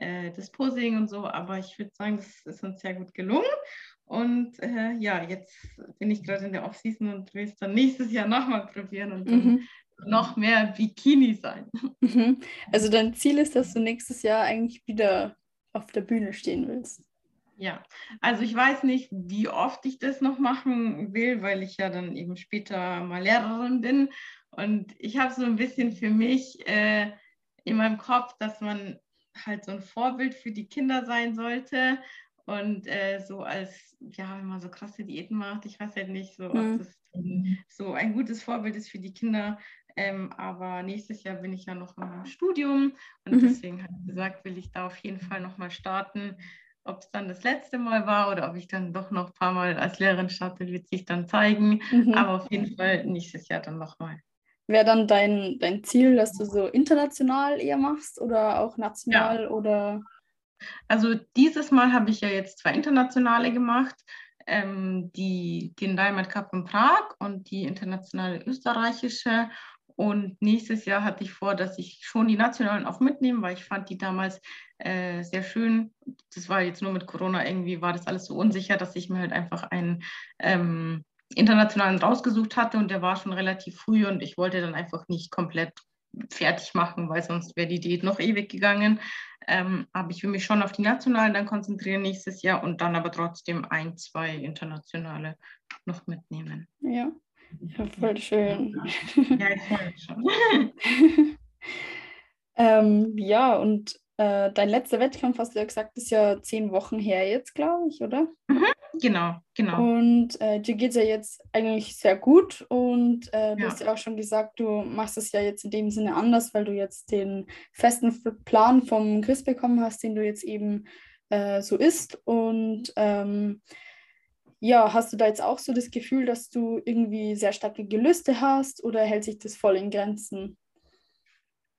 [0.00, 3.44] äh, das Posing und so, aber ich würde sagen, das ist uns sehr gut gelungen.
[4.04, 5.56] Und äh, ja, jetzt
[5.98, 9.30] bin ich gerade in der Offseason und will es dann nächstes Jahr nochmal probieren und
[9.30, 9.68] mhm.
[10.06, 11.66] Noch mehr Bikini sein.
[12.00, 12.40] Mhm.
[12.72, 15.36] Also dein Ziel ist, dass du nächstes Jahr eigentlich wieder
[15.72, 17.02] auf der Bühne stehen willst.
[17.56, 17.82] Ja,
[18.22, 22.16] also ich weiß nicht, wie oft ich das noch machen will, weil ich ja dann
[22.16, 24.08] eben später mal Lehrerin bin.
[24.50, 27.12] Und ich habe so ein bisschen für mich äh,
[27.64, 28.98] in meinem Kopf, dass man
[29.44, 31.98] halt so ein Vorbild für die Kinder sein sollte.
[32.46, 36.36] Und äh, so als, ja, wenn man so krasse Diäten macht, ich weiß halt nicht,
[36.36, 36.72] so, mhm.
[36.72, 36.98] ob das
[37.68, 39.58] so ein gutes Vorbild ist für die Kinder.
[39.96, 42.92] Ähm, aber nächstes Jahr bin ich ja noch im Studium
[43.24, 43.40] und mhm.
[43.40, 46.36] deswegen habe ich gesagt, will ich da auf jeden Fall nochmal starten
[46.84, 49.52] ob es dann das letzte Mal war oder ob ich dann doch noch ein paar
[49.52, 51.82] Mal als Lehrerin starte, wird sich dann zeigen.
[51.90, 52.14] Mhm.
[52.14, 54.18] Aber auf jeden Fall nächstes Jahr dann nochmal.
[54.66, 59.50] Wäre dann dein, dein Ziel, dass du so international eher machst oder auch national ja.
[59.50, 60.02] oder?
[60.88, 63.96] Also dieses Mal habe ich ja jetzt zwei internationale gemacht.
[64.46, 69.50] Ähm, die, den Diamond Cup in Prag und die internationale österreichische.
[69.96, 73.64] Und nächstes Jahr hatte ich vor, dass ich schon die nationalen auch mitnehme, weil ich
[73.64, 74.40] fand die damals
[74.78, 75.92] äh, sehr schön.
[76.34, 79.18] Das war jetzt nur mit Corona irgendwie, war das alles so unsicher, dass ich mir
[79.18, 80.02] halt einfach einen
[80.38, 85.06] ähm, internationalen rausgesucht hatte und der war schon relativ früh und ich wollte dann einfach
[85.08, 85.72] nicht komplett
[86.30, 89.00] fertig machen, weil sonst wäre die Diät noch ewig gegangen.
[89.46, 92.96] Ähm, aber ich will mich schon auf die nationalen dann konzentrieren nächstes Jahr und dann
[92.96, 95.36] aber trotzdem ein, zwei internationale
[95.86, 96.68] noch mitnehmen.
[96.80, 97.10] Ja,
[97.60, 98.76] ja, voll schön.
[99.38, 101.38] Ja, ich freue mich schon.
[102.56, 106.98] ähm, ja, und äh, dein letzter Wettkampf, hast du ja gesagt, ist ja zehn Wochen
[106.98, 108.28] her jetzt, glaube ich, oder?
[108.48, 108.66] Mhm,
[109.00, 109.82] genau, genau.
[109.82, 113.70] Und äh, dir geht es ja jetzt eigentlich sehr gut und äh, du ja.
[113.70, 116.66] hast ja auch schon gesagt, du machst es ja jetzt in dem Sinne anders, weil
[116.66, 120.84] du jetzt den festen Plan vom Chris bekommen hast, den du jetzt eben
[121.30, 123.62] äh, so isst und ähm,
[124.60, 128.40] ja, hast du da jetzt auch so das Gefühl, dass du irgendwie sehr starke Gelüste
[128.40, 130.58] hast oder hält sich das voll in Grenzen?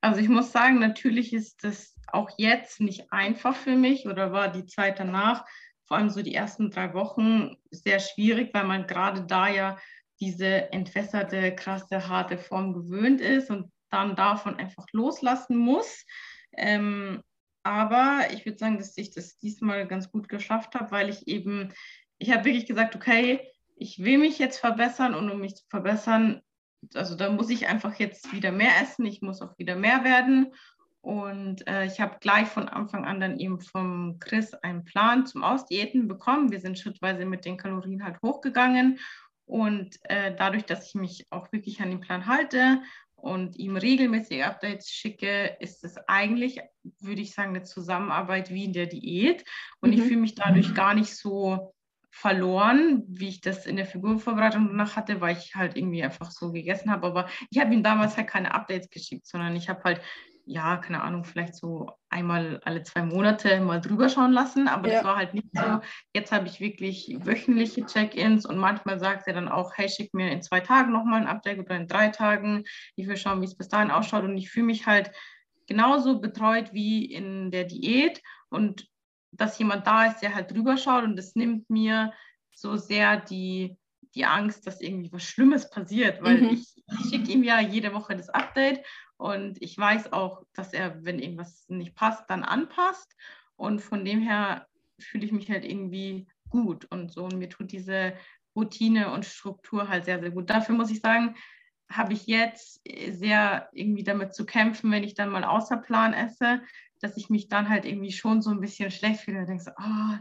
[0.01, 4.51] Also ich muss sagen, natürlich ist das auch jetzt nicht einfach für mich oder war
[4.51, 5.45] die Zeit danach,
[5.85, 9.77] vor allem so die ersten drei Wochen, sehr schwierig, weil man gerade da ja
[10.19, 16.05] diese entwässerte, krasse, harte Form gewöhnt ist und dann davon einfach loslassen muss.
[16.53, 17.21] Ähm,
[17.63, 21.73] aber ich würde sagen, dass ich das diesmal ganz gut geschafft habe, weil ich eben
[22.21, 23.39] ich habe wirklich gesagt, okay,
[23.75, 26.41] ich will mich jetzt verbessern und um mich zu verbessern,
[26.93, 30.53] also da muss ich einfach jetzt wieder mehr essen, ich muss auch wieder mehr werden.
[31.01, 35.43] Und äh, ich habe gleich von Anfang an dann eben vom Chris einen Plan zum
[35.43, 36.51] Ausdiäten bekommen.
[36.51, 38.99] Wir sind schrittweise mit den Kalorien halt hochgegangen.
[39.45, 42.83] Und äh, dadurch, dass ich mich auch wirklich an den Plan halte
[43.15, 46.59] und ihm regelmäßig Updates schicke, ist es eigentlich,
[46.99, 49.43] würde ich sagen, eine Zusammenarbeit wie in der Diät.
[49.79, 49.97] Und mhm.
[49.97, 51.73] ich fühle mich dadurch gar nicht so
[52.11, 56.51] verloren, wie ich das in der Figurvorbereitung danach hatte, weil ich halt irgendwie einfach so
[56.51, 57.07] gegessen habe.
[57.07, 60.01] Aber ich habe ihm damals halt keine Updates geschickt, sondern ich habe halt
[60.45, 64.67] ja, keine Ahnung, vielleicht so einmal alle zwei Monate mal drüber schauen lassen.
[64.67, 64.95] Aber ja.
[64.95, 65.79] das war halt nicht so.
[66.13, 70.31] Jetzt habe ich wirklich wöchentliche Check-ins und manchmal sagt er dann auch, hey, schick mir
[70.31, 72.63] in zwei Tagen nochmal ein Update oder in drei Tagen.
[72.95, 74.23] Ich will schauen, wie es bis dahin ausschaut.
[74.23, 75.11] Und ich fühle mich halt
[75.67, 78.21] genauso betreut wie in der Diät.
[78.49, 78.87] Und
[79.31, 82.13] dass jemand da ist, der halt drüber schaut und das nimmt mir
[82.53, 83.77] so sehr die
[84.15, 86.49] die Angst, dass irgendwie was Schlimmes passiert, weil mhm.
[86.49, 88.83] ich, ich schicke ihm ja jede Woche das Update
[89.21, 93.15] und ich weiß auch, dass er, wenn irgendwas nicht passt, dann anpasst.
[93.55, 94.67] Und von dem her
[94.99, 97.25] fühle ich mich halt irgendwie gut und so.
[97.25, 98.13] Und mir tut diese
[98.55, 100.49] Routine und Struktur halt sehr, sehr gut.
[100.49, 101.35] Dafür muss ich sagen,
[101.87, 106.61] habe ich jetzt sehr irgendwie damit zu kämpfen, wenn ich dann mal außer Plan esse,
[107.01, 109.71] dass ich mich dann halt irgendwie schon so ein bisschen schlecht fühle und denke so,
[109.71, 110.15] oh,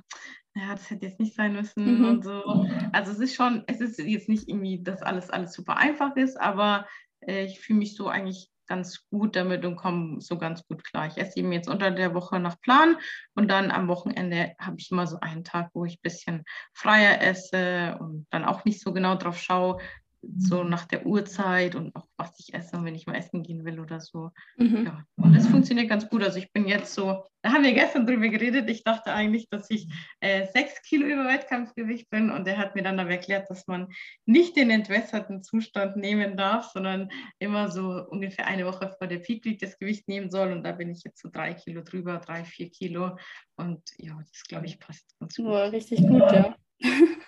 [0.55, 2.05] ja, das hätte jetzt nicht sein müssen mhm.
[2.05, 2.67] und so.
[2.93, 6.41] Also es ist schon, es ist jetzt nicht irgendwie, dass alles, alles super einfach ist,
[6.41, 6.87] aber
[7.21, 11.09] äh, ich fühle mich so eigentlich ganz gut damit und komme so ganz gut klar.
[11.09, 12.97] Ich esse eben jetzt unter der Woche nach Plan
[13.35, 17.21] und dann am Wochenende habe ich immer so einen Tag, wo ich ein bisschen freier
[17.21, 19.79] esse und dann auch nicht so genau drauf schaue,
[20.23, 23.81] so nach der Uhrzeit und auch was ich esse, wenn ich mal essen gehen will
[23.81, 24.31] oder so.
[24.57, 24.87] Mhm.
[24.87, 26.23] Ja, und das funktioniert ganz gut.
[26.23, 28.69] Also ich bin jetzt so, da haben wir gestern drüber geredet.
[28.69, 29.89] Ich dachte eigentlich, dass ich
[30.21, 33.89] äh, sechs Kilo über Wettkampfgewicht bin und er hat mir dann aber erklärt, dass man
[34.27, 37.09] nicht den entwässerten Zustand nehmen darf, sondern
[37.39, 40.53] immer so ungefähr eine Woche vor der Peak League das Gewicht nehmen soll.
[40.53, 43.17] Und da bin ich jetzt so drei Kilo drüber, drei, vier Kilo.
[43.57, 45.47] Und ja, das glaube ich passt ganz gut.
[45.47, 46.55] Oh, richtig gut, ja.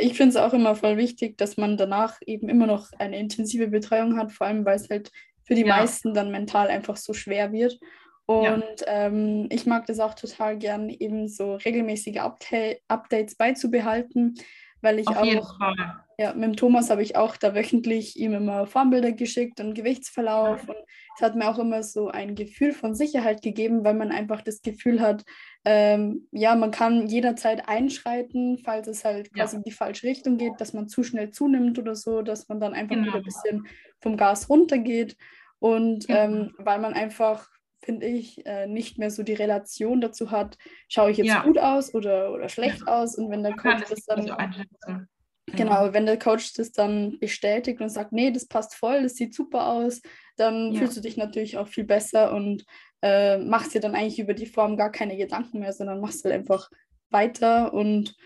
[0.00, 3.68] ich finde es auch immer voll wichtig, dass man danach eben immer noch eine intensive
[3.68, 5.12] Betreuung hat, vor allem weil es halt
[5.44, 5.76] für die ja.
[5.76, 7.78] meisten dann mental einfach so schwer wird.
[8.26, 9.06] Und ja.
[9.06, 14.34] ähm, ich mag das auch total gern, eben so regelmäßige Upta Updates beizubehalten,
[14.80, 15.58] weil ich Auf auch,
[16.18, 20.66] ja, mit dem Thomas habe ich auch da wöchentlich ihm immer Formbilder geschickt und Gewichtsverlauf
[20.66, 20.74] ja.
[20.74, 20.78] und
[21.14, 24.62] es hat mir auch immer so ein Gefühl von Sicherheit gegeben, weil man einfach das
[24.62, 25.24] Gefühl hat,
[25.64, 29.58] ähm, ja, man kann jederzeit einschreiten, falls es halt quasi ja.
[29.58, 32.72] in die falsche Richtung geht, dass man zu schnell zunimmt oder so, dass man dann
[32.72, 33.08] einfach genau.
[33.08, 33.66] wieder ein bisschen
[34.00, 35.16] vom Gas runtergeht.
[35.58, 36.20] Und genau.
[36.20, 37.48] ähm, weil man einfach,
[37.80, 40.56] finde ich, äh, nicht mehr so die Relation dazu hat,
[40.88, 41.42] schaue ich jetzt ja.
[41.42, 43.02] gut aus oder, oder schlecht ja.
[43.02, 43.16] aus.
[43.16, 45.08] Und wenn der Coach das dann.
[45.46, 49.34] Genau, wenn der Coach das dann bestätigt und sagt, nee, das passt voll, das sieht
[49.34, 50.02] super aus,
[50.36, 50.80] dann ja.
[50.80, 52.64] fühlst du dich natürlich auch viel besser und
[53.02, 56.34] äh, machst dir dann eigentlich über die Form gar keine Gedanken mehr, sondern machst halt
[56.34, 56.68] einfach
[57.10, 58.16] weiter und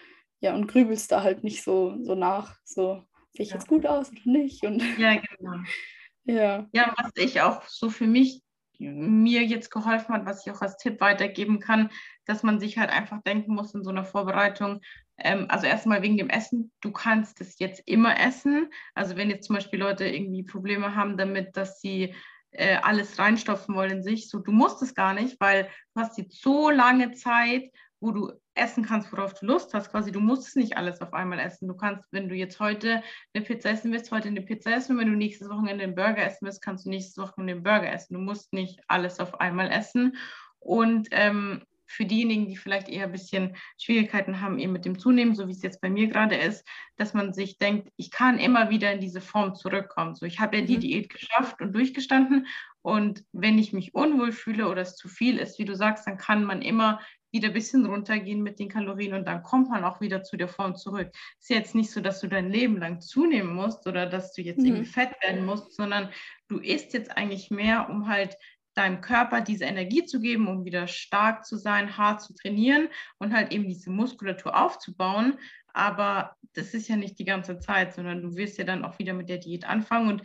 [0.40, 3.02] ja, und grübelst da halt nicht so, so nach, so
[3.32, 3.56] sehe ich ja.
[3.56, 4.64] jetzt gut aus oder nicht.
[4.64, 5.56] Und ja, genau.
[6.24, 6.66] ja.
[6.72, 8.42] ja, was ich auch so für mich
[8.78, 11.90] mir jetzt geholfen hat, was ich auch als Tipp weitergeben kann,
[12.24, 14.80] dass man sich halt einfach denken muss in so einer Vorbereitung,
[15.22, 18.70] also erstmal wegen dem Essen, du kannst es jetzt immer essen.
[18.94, 22.14] Also wenn jetzt zum Beispiel Leute irgendwie Probleme haben damit, dass sie
[22.52, 24.28] äh, alles reinstopfen wollen in sich.
[24.28, 28.32] So, du musst es gar nicht, weil du hast jetzt so lange Zeit, wo du
[28.54, 29.90] essen kannst, worauf du Lust hast.
[29.90, 31.68] Quasi, du musst es nicht alles auf einmal essen.
[31.68, 33.02] Du kannst, wenn du jetzt heute
[33.34, 34.98] eine Pizza essen willst, heute eine Pizza essen.
[34.98, 38.14] Wenn du nächstes Wochenende einen Burger essen willst, kannst du nächstes Wochenende einen Burger essen.
[38.14, 40.16] Du musst nicht alles auf einmal essen.
[40.58, 45.34] Und ähm, für diejenigen, die vielleicht eher ein bisschen Schwierigkeiten haben, eben mit dem Zunehmen,
[45.34, 46.64] so wie es jetzt bei mir gerade ist,
[46.96, 50.14] dass man sich denkt, ich kann immer wieder in diese Form zurückkommen.
[50.14, 50.80] So, ich habe ja die mhm.
[50.80, 52.46] Diät geschafft und durchgestanden.
[52.82, 56.16] Und wenn ich mich unwohl fühle oder es zu viel ist, wie du sagst, dann
[56.16, 57.00] kann man immer
[57.32, 60.48] wieder ein bisschen runtergehen mit den Kalorien und dann kommt man auch wieder zu der
[60.48, 61.10] Form zurück.
[61.40, 64.42] Es ist jetzt nicht so, dass du dein Leben lang zunehmen musst oder dass du
[64.42, 64.66] jetzt mhm.
[64.66, 66.10] irgendwie fett werden musst, sondern
[66.48, 68.36] du isst jetzt eigentlich mehr, um halt
[68.80, 73.34] deinem Körper diese Energie zu geben, um wieder stark zu sein, hart zu trainieren und
[73.34, 75.38] halt eben diese Muskulatur aufzubauen.
[75.72, 79.12] Aber das ist ja nicht die ganze Zeit, sondern du wirst ja dann auch wieder
[79.12, 80.22] mit der Diät anfangen und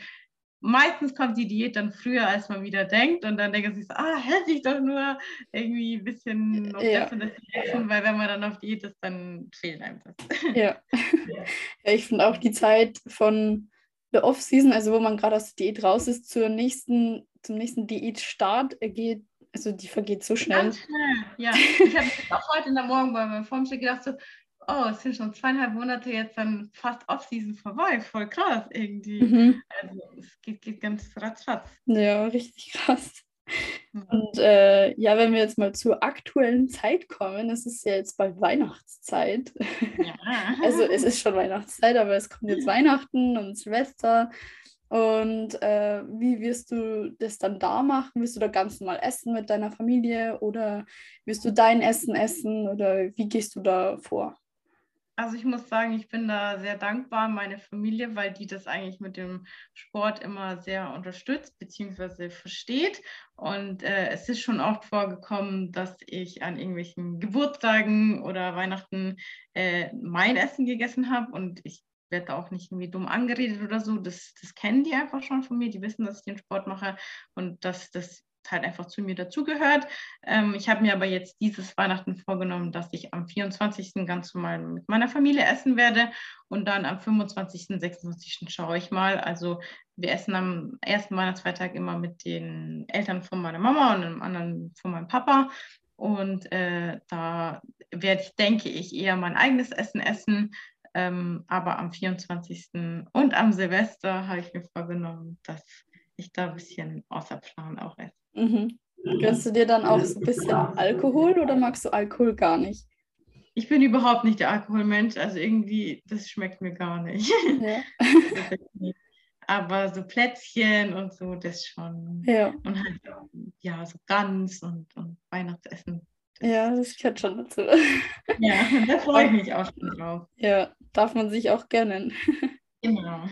[0.62, 3.88] meistens kommt die Diät dann früher, als man wieder denkt und dann denkt man sich
[3.88, 5.20] so, ah, hätte ich doch nur
[5.52, 7.02] irgendwie ein bisschen noch ja.
[7.02, 7.32] das und das
[7.74, 10.16] weil wenn man dann auf Diät ist, dann fehlt einem das.
[10.56, 11.44] Ja, ja
[11.84, 13.70] ich finde auch die Zeit von
[14.16, 17.86] der Off-Season, also wo man gerade aus der Diät raus ist, zur nächsten, zum nächsten
[17.86, 20.64] Diätstart geht, also die vergeht so schnell.
[20.64, 21.52] Ganz schnell, ja.
[21.54, 21.96] Ich
[22.30, 24.14] habe auch heute in der Morgen bei meinem Formstück gedacht, so,
[24.68, 28.00] oh, es sind schon zweieinhalb Monate jetzt dann fast Off-Season vorbei.
[28.02, 29.22] Voll krass irgendwie.
[29.22, 29.64] Mhm.
[29.82, 31.70] Also es geht, geht ganz ratzfatz.
[31.86, 33.24] Ja, richtig krass.
[34.10, 38.18] Und äh, ja, wenn wir jetzt mal zur aktuellen Zeit kommen, es ist ja jetzt
[38.18, 39.54] bald Weihnachtszeit.
[39.98, 40.16] Ja.
[40.64, 44.32] also es ist schon Weihnachtszeit, aber es kommt jetzt Weihnachten und Silvester.
[44.90, 48.22] Und äh, wie wirst du das dann da machen?
[48.22, 50.86] Wirst du da ganz normal essen mit deiner Familie oder
[51.26, 54.38] wirst du dein Essen essen oder wie gehst du da vor?
[55.18, 59.00] Also ich muss sagen, ich bin da sehr dankbar, meine Familie, weil die das eigentlich
[59.00, 62.30] mit dem Sport immer sehr unterstützt bzw.
[62.30, 63.02] versteht.
[63.36, 69.16] Und äh, es ist schon oft vorgekommen, dass ich an irgendwelchen Geburtstagen oder Weihnachten
[69.54, 73.80] äh, mein Essen gegessen habe und ich werde da auch nicht irgendwie dumm angeredet oder
[73.80, 73.98] so.
[73.98, 75.70] Das, das kennen die einfach schon von mir.
[75.70, 76.98] Die wissen, dass ich den Sport mache
[77.36, 79.88] und dass das halt einfach zu mir dazugehört.
[80.24, 84.06] Ähm, ich habe mir aber jetzt dieses Weihnachten vorgenommen, dass ich am 24.
[84.06, 86.12] ganz normal mit meiner Familie essen werde
[86.48, 88.54] und dann am 25., 26.
[88.54, 89.20] schaue ich mal.
[89.20, 89.62] Also
[89.96, 94.74] wir essen am ersten Weihnachtsfeiertag immer mit den Eltern von meiner Mama und dem anderen
[94.80, 95.50] von meinem Papa.
[95.96, 100.52] Und äh, da werde ich, denke ich, eher mein eigenes Essen essen.
[100.94, 102.70] Ähm, aber am 24.
[103.12, 105.62] und am Silvester habe ich mir vorgenommen, dass
[106.16, 108.25] ich da ein bisschen außer Plan auch esse.
[108.36, 108.78] Mhm.
[109.22, 112.88] Gönnst du dir dann auch so ein bisschen Alkohol oder magst du Alkohol gar nicht?
[113.54, 117.32] Ich bin überhaupt nicht der Alkoholmensch, also irgendwie, das schmeckt mir gar nicht.
[117.62, 117.82] Ja.
[119.48, 122.24] Aber so Plätzchen und so, das schon.
[122.26, 122.48] Ja.
[122.48, 123.00] Und halt,
[123.60, 126.02] ja, so Gans und, und Weihnachtsessen.
[126.40, 127.62] Das ja, das gehört schon dazu.
[128.40, 128.56] Ja,
[128.88, 130.28] da freue ich mich auch schon drauf.
[130.36, 132.12] Ja, darf man sich auch gönnen.
[132.82, 133.26] Genau.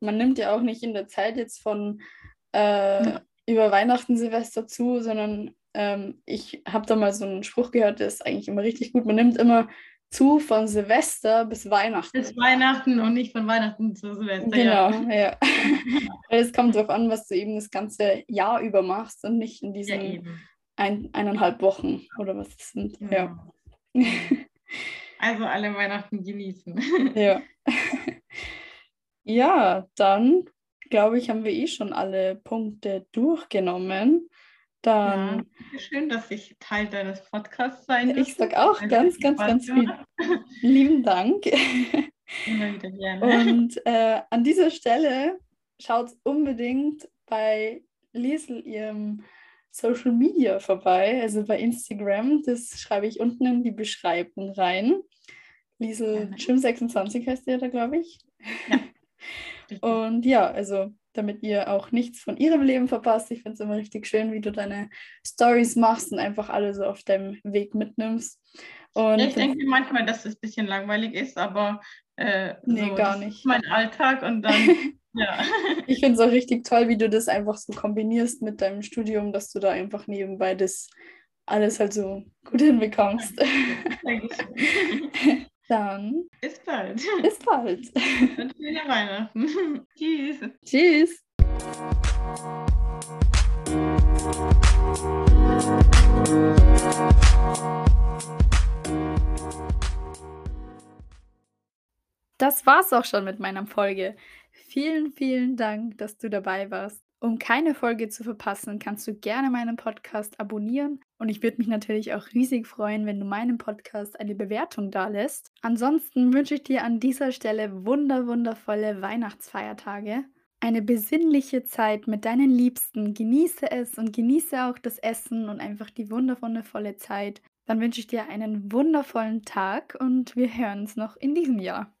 [0.00, 2.00] man nimmt ja auch nicht in der Zeit jetzt von
[2.52, 8.00] äh, über Weihnachten, Silvester zu, sondern ähm, ich habe da mal so einen Spruch gehört,
[8.00, 9.06] der ist eigentlich immer richtig gut.
[9.06, 9.68] Man nimmt immer
[10.10, 12.18] zu von Silvester bis Weihnachten.
[12.18, 14.50] Bis Weihnachten und nicht von Weihnachten zu Silvester.
[14.50, 15.10] Genau, ja.
[15.10, 15.36] ja.
[16.28, 19.62] Weil es kommt darauf an, was du eben das ganze Jahr über machst und nicht
[19.62, 20.20] in diesen ja,
[20.76, 22.98] ein, eineinhalb Wochen oder was es sind.
[23.00, 23.38] Ja.
[23.94, 24.04] ja.
[25.20, 26.80] Also alle Weihnachten genießen.
[27.16, 27.42] Ja.
[29.24, 30.44] Ja, dann
[30.90, 34.28] glaube ich, haben wir eh schon alle Punkte durchgenommen.
[34.82, 38.18] Dann, ja, schön, dass ich Teil deines Podcasts sein darf.
[38.18, 39.92] Ich sage auch ganz, ganz, ganz viel
[40.62, 41.46] lieben Dank.
[42.46, 43.40] Immer wieder gerne.
[43.40, 45.38] Und äh, an dieser Stelle
[45.80, 47.82] schaut unbedingt bei
[48.12, 49.24] Liesel ihrem
[49.70, 52.42] Social Media vorbei, also bei Instagram.
[52.44, 55.00] Das schreibe ich unten in die Beschreibung rein.
[55.78, 58.18] Liesel Jim26 heißt der da, glaube ich.
[58.68, 58.78] Ja.
[59.80, 63.30] Und ja, also damit ihr auch nichts von ihrem Leben verpasst.
[63.30, 64.88] Ich finde es immer richtig schön, wie du deine
[65.26, 68.40] Stories machst und einfach alle so auf deinem Weg mitnimmst.
[68.94, 71.80] Und ich denke manchmal, dass es ein bisschen langweilig ist, aber
[72.16, 73.44] äh, nee, so, gar nicht.
[73.44, 74.54] mein Alltag und dann.
[75.12, 75.44] ja.
[75.86, 79.32] Ich finde es auch richtig toll, wie du das einfach so kombinierst mit deinem Studium,
[79.32, 80.88] dass du da einfach nebenbei das
[81.46, 83.34] alles halt so gut hinbekommst.
[84.02, 85.46] Dankeschön.
[85.68, 86.30] Dann.
[86.40, 87.02] Bis bald.
[87.20, 87.94] Bis bald.
[88.38, 89.86] Und schöne Weihnachten.
[89.98, 90.40] Tschüss.
[90.64, 91.24] Tschüss.
[102.38, 104.16] Das war's auch schon mit meiner Folge.
[104.50, 107.07] Vielen, vielen Dank, dass du dabei warst.
[107.20, 111.66] Um keine Folge zu verpassen, kannst du gerne meinen Podcast abonnieren und ich würde mich
[111.66, 115.50] natürlich auch riesig freuen, wenn du meinem Podcast eine Bewertung da lässt.
[115.60, 120.24] Ansonsten wünsche ich dir an dieser Stelle wunder wundervolle Weihnachtsfeiertage,
[120.60, 123.14] eine besinnliche Zeit mit deinen Liebsten.
[123.14, 127.42] Genieße es und genieße auch das Essen und einfach die wunderwundervolle Zeit.
[127.66, 131.92] Dann wünsche ich dir einen wundervollen Tag und wir hören uns noch in diesem Jahr.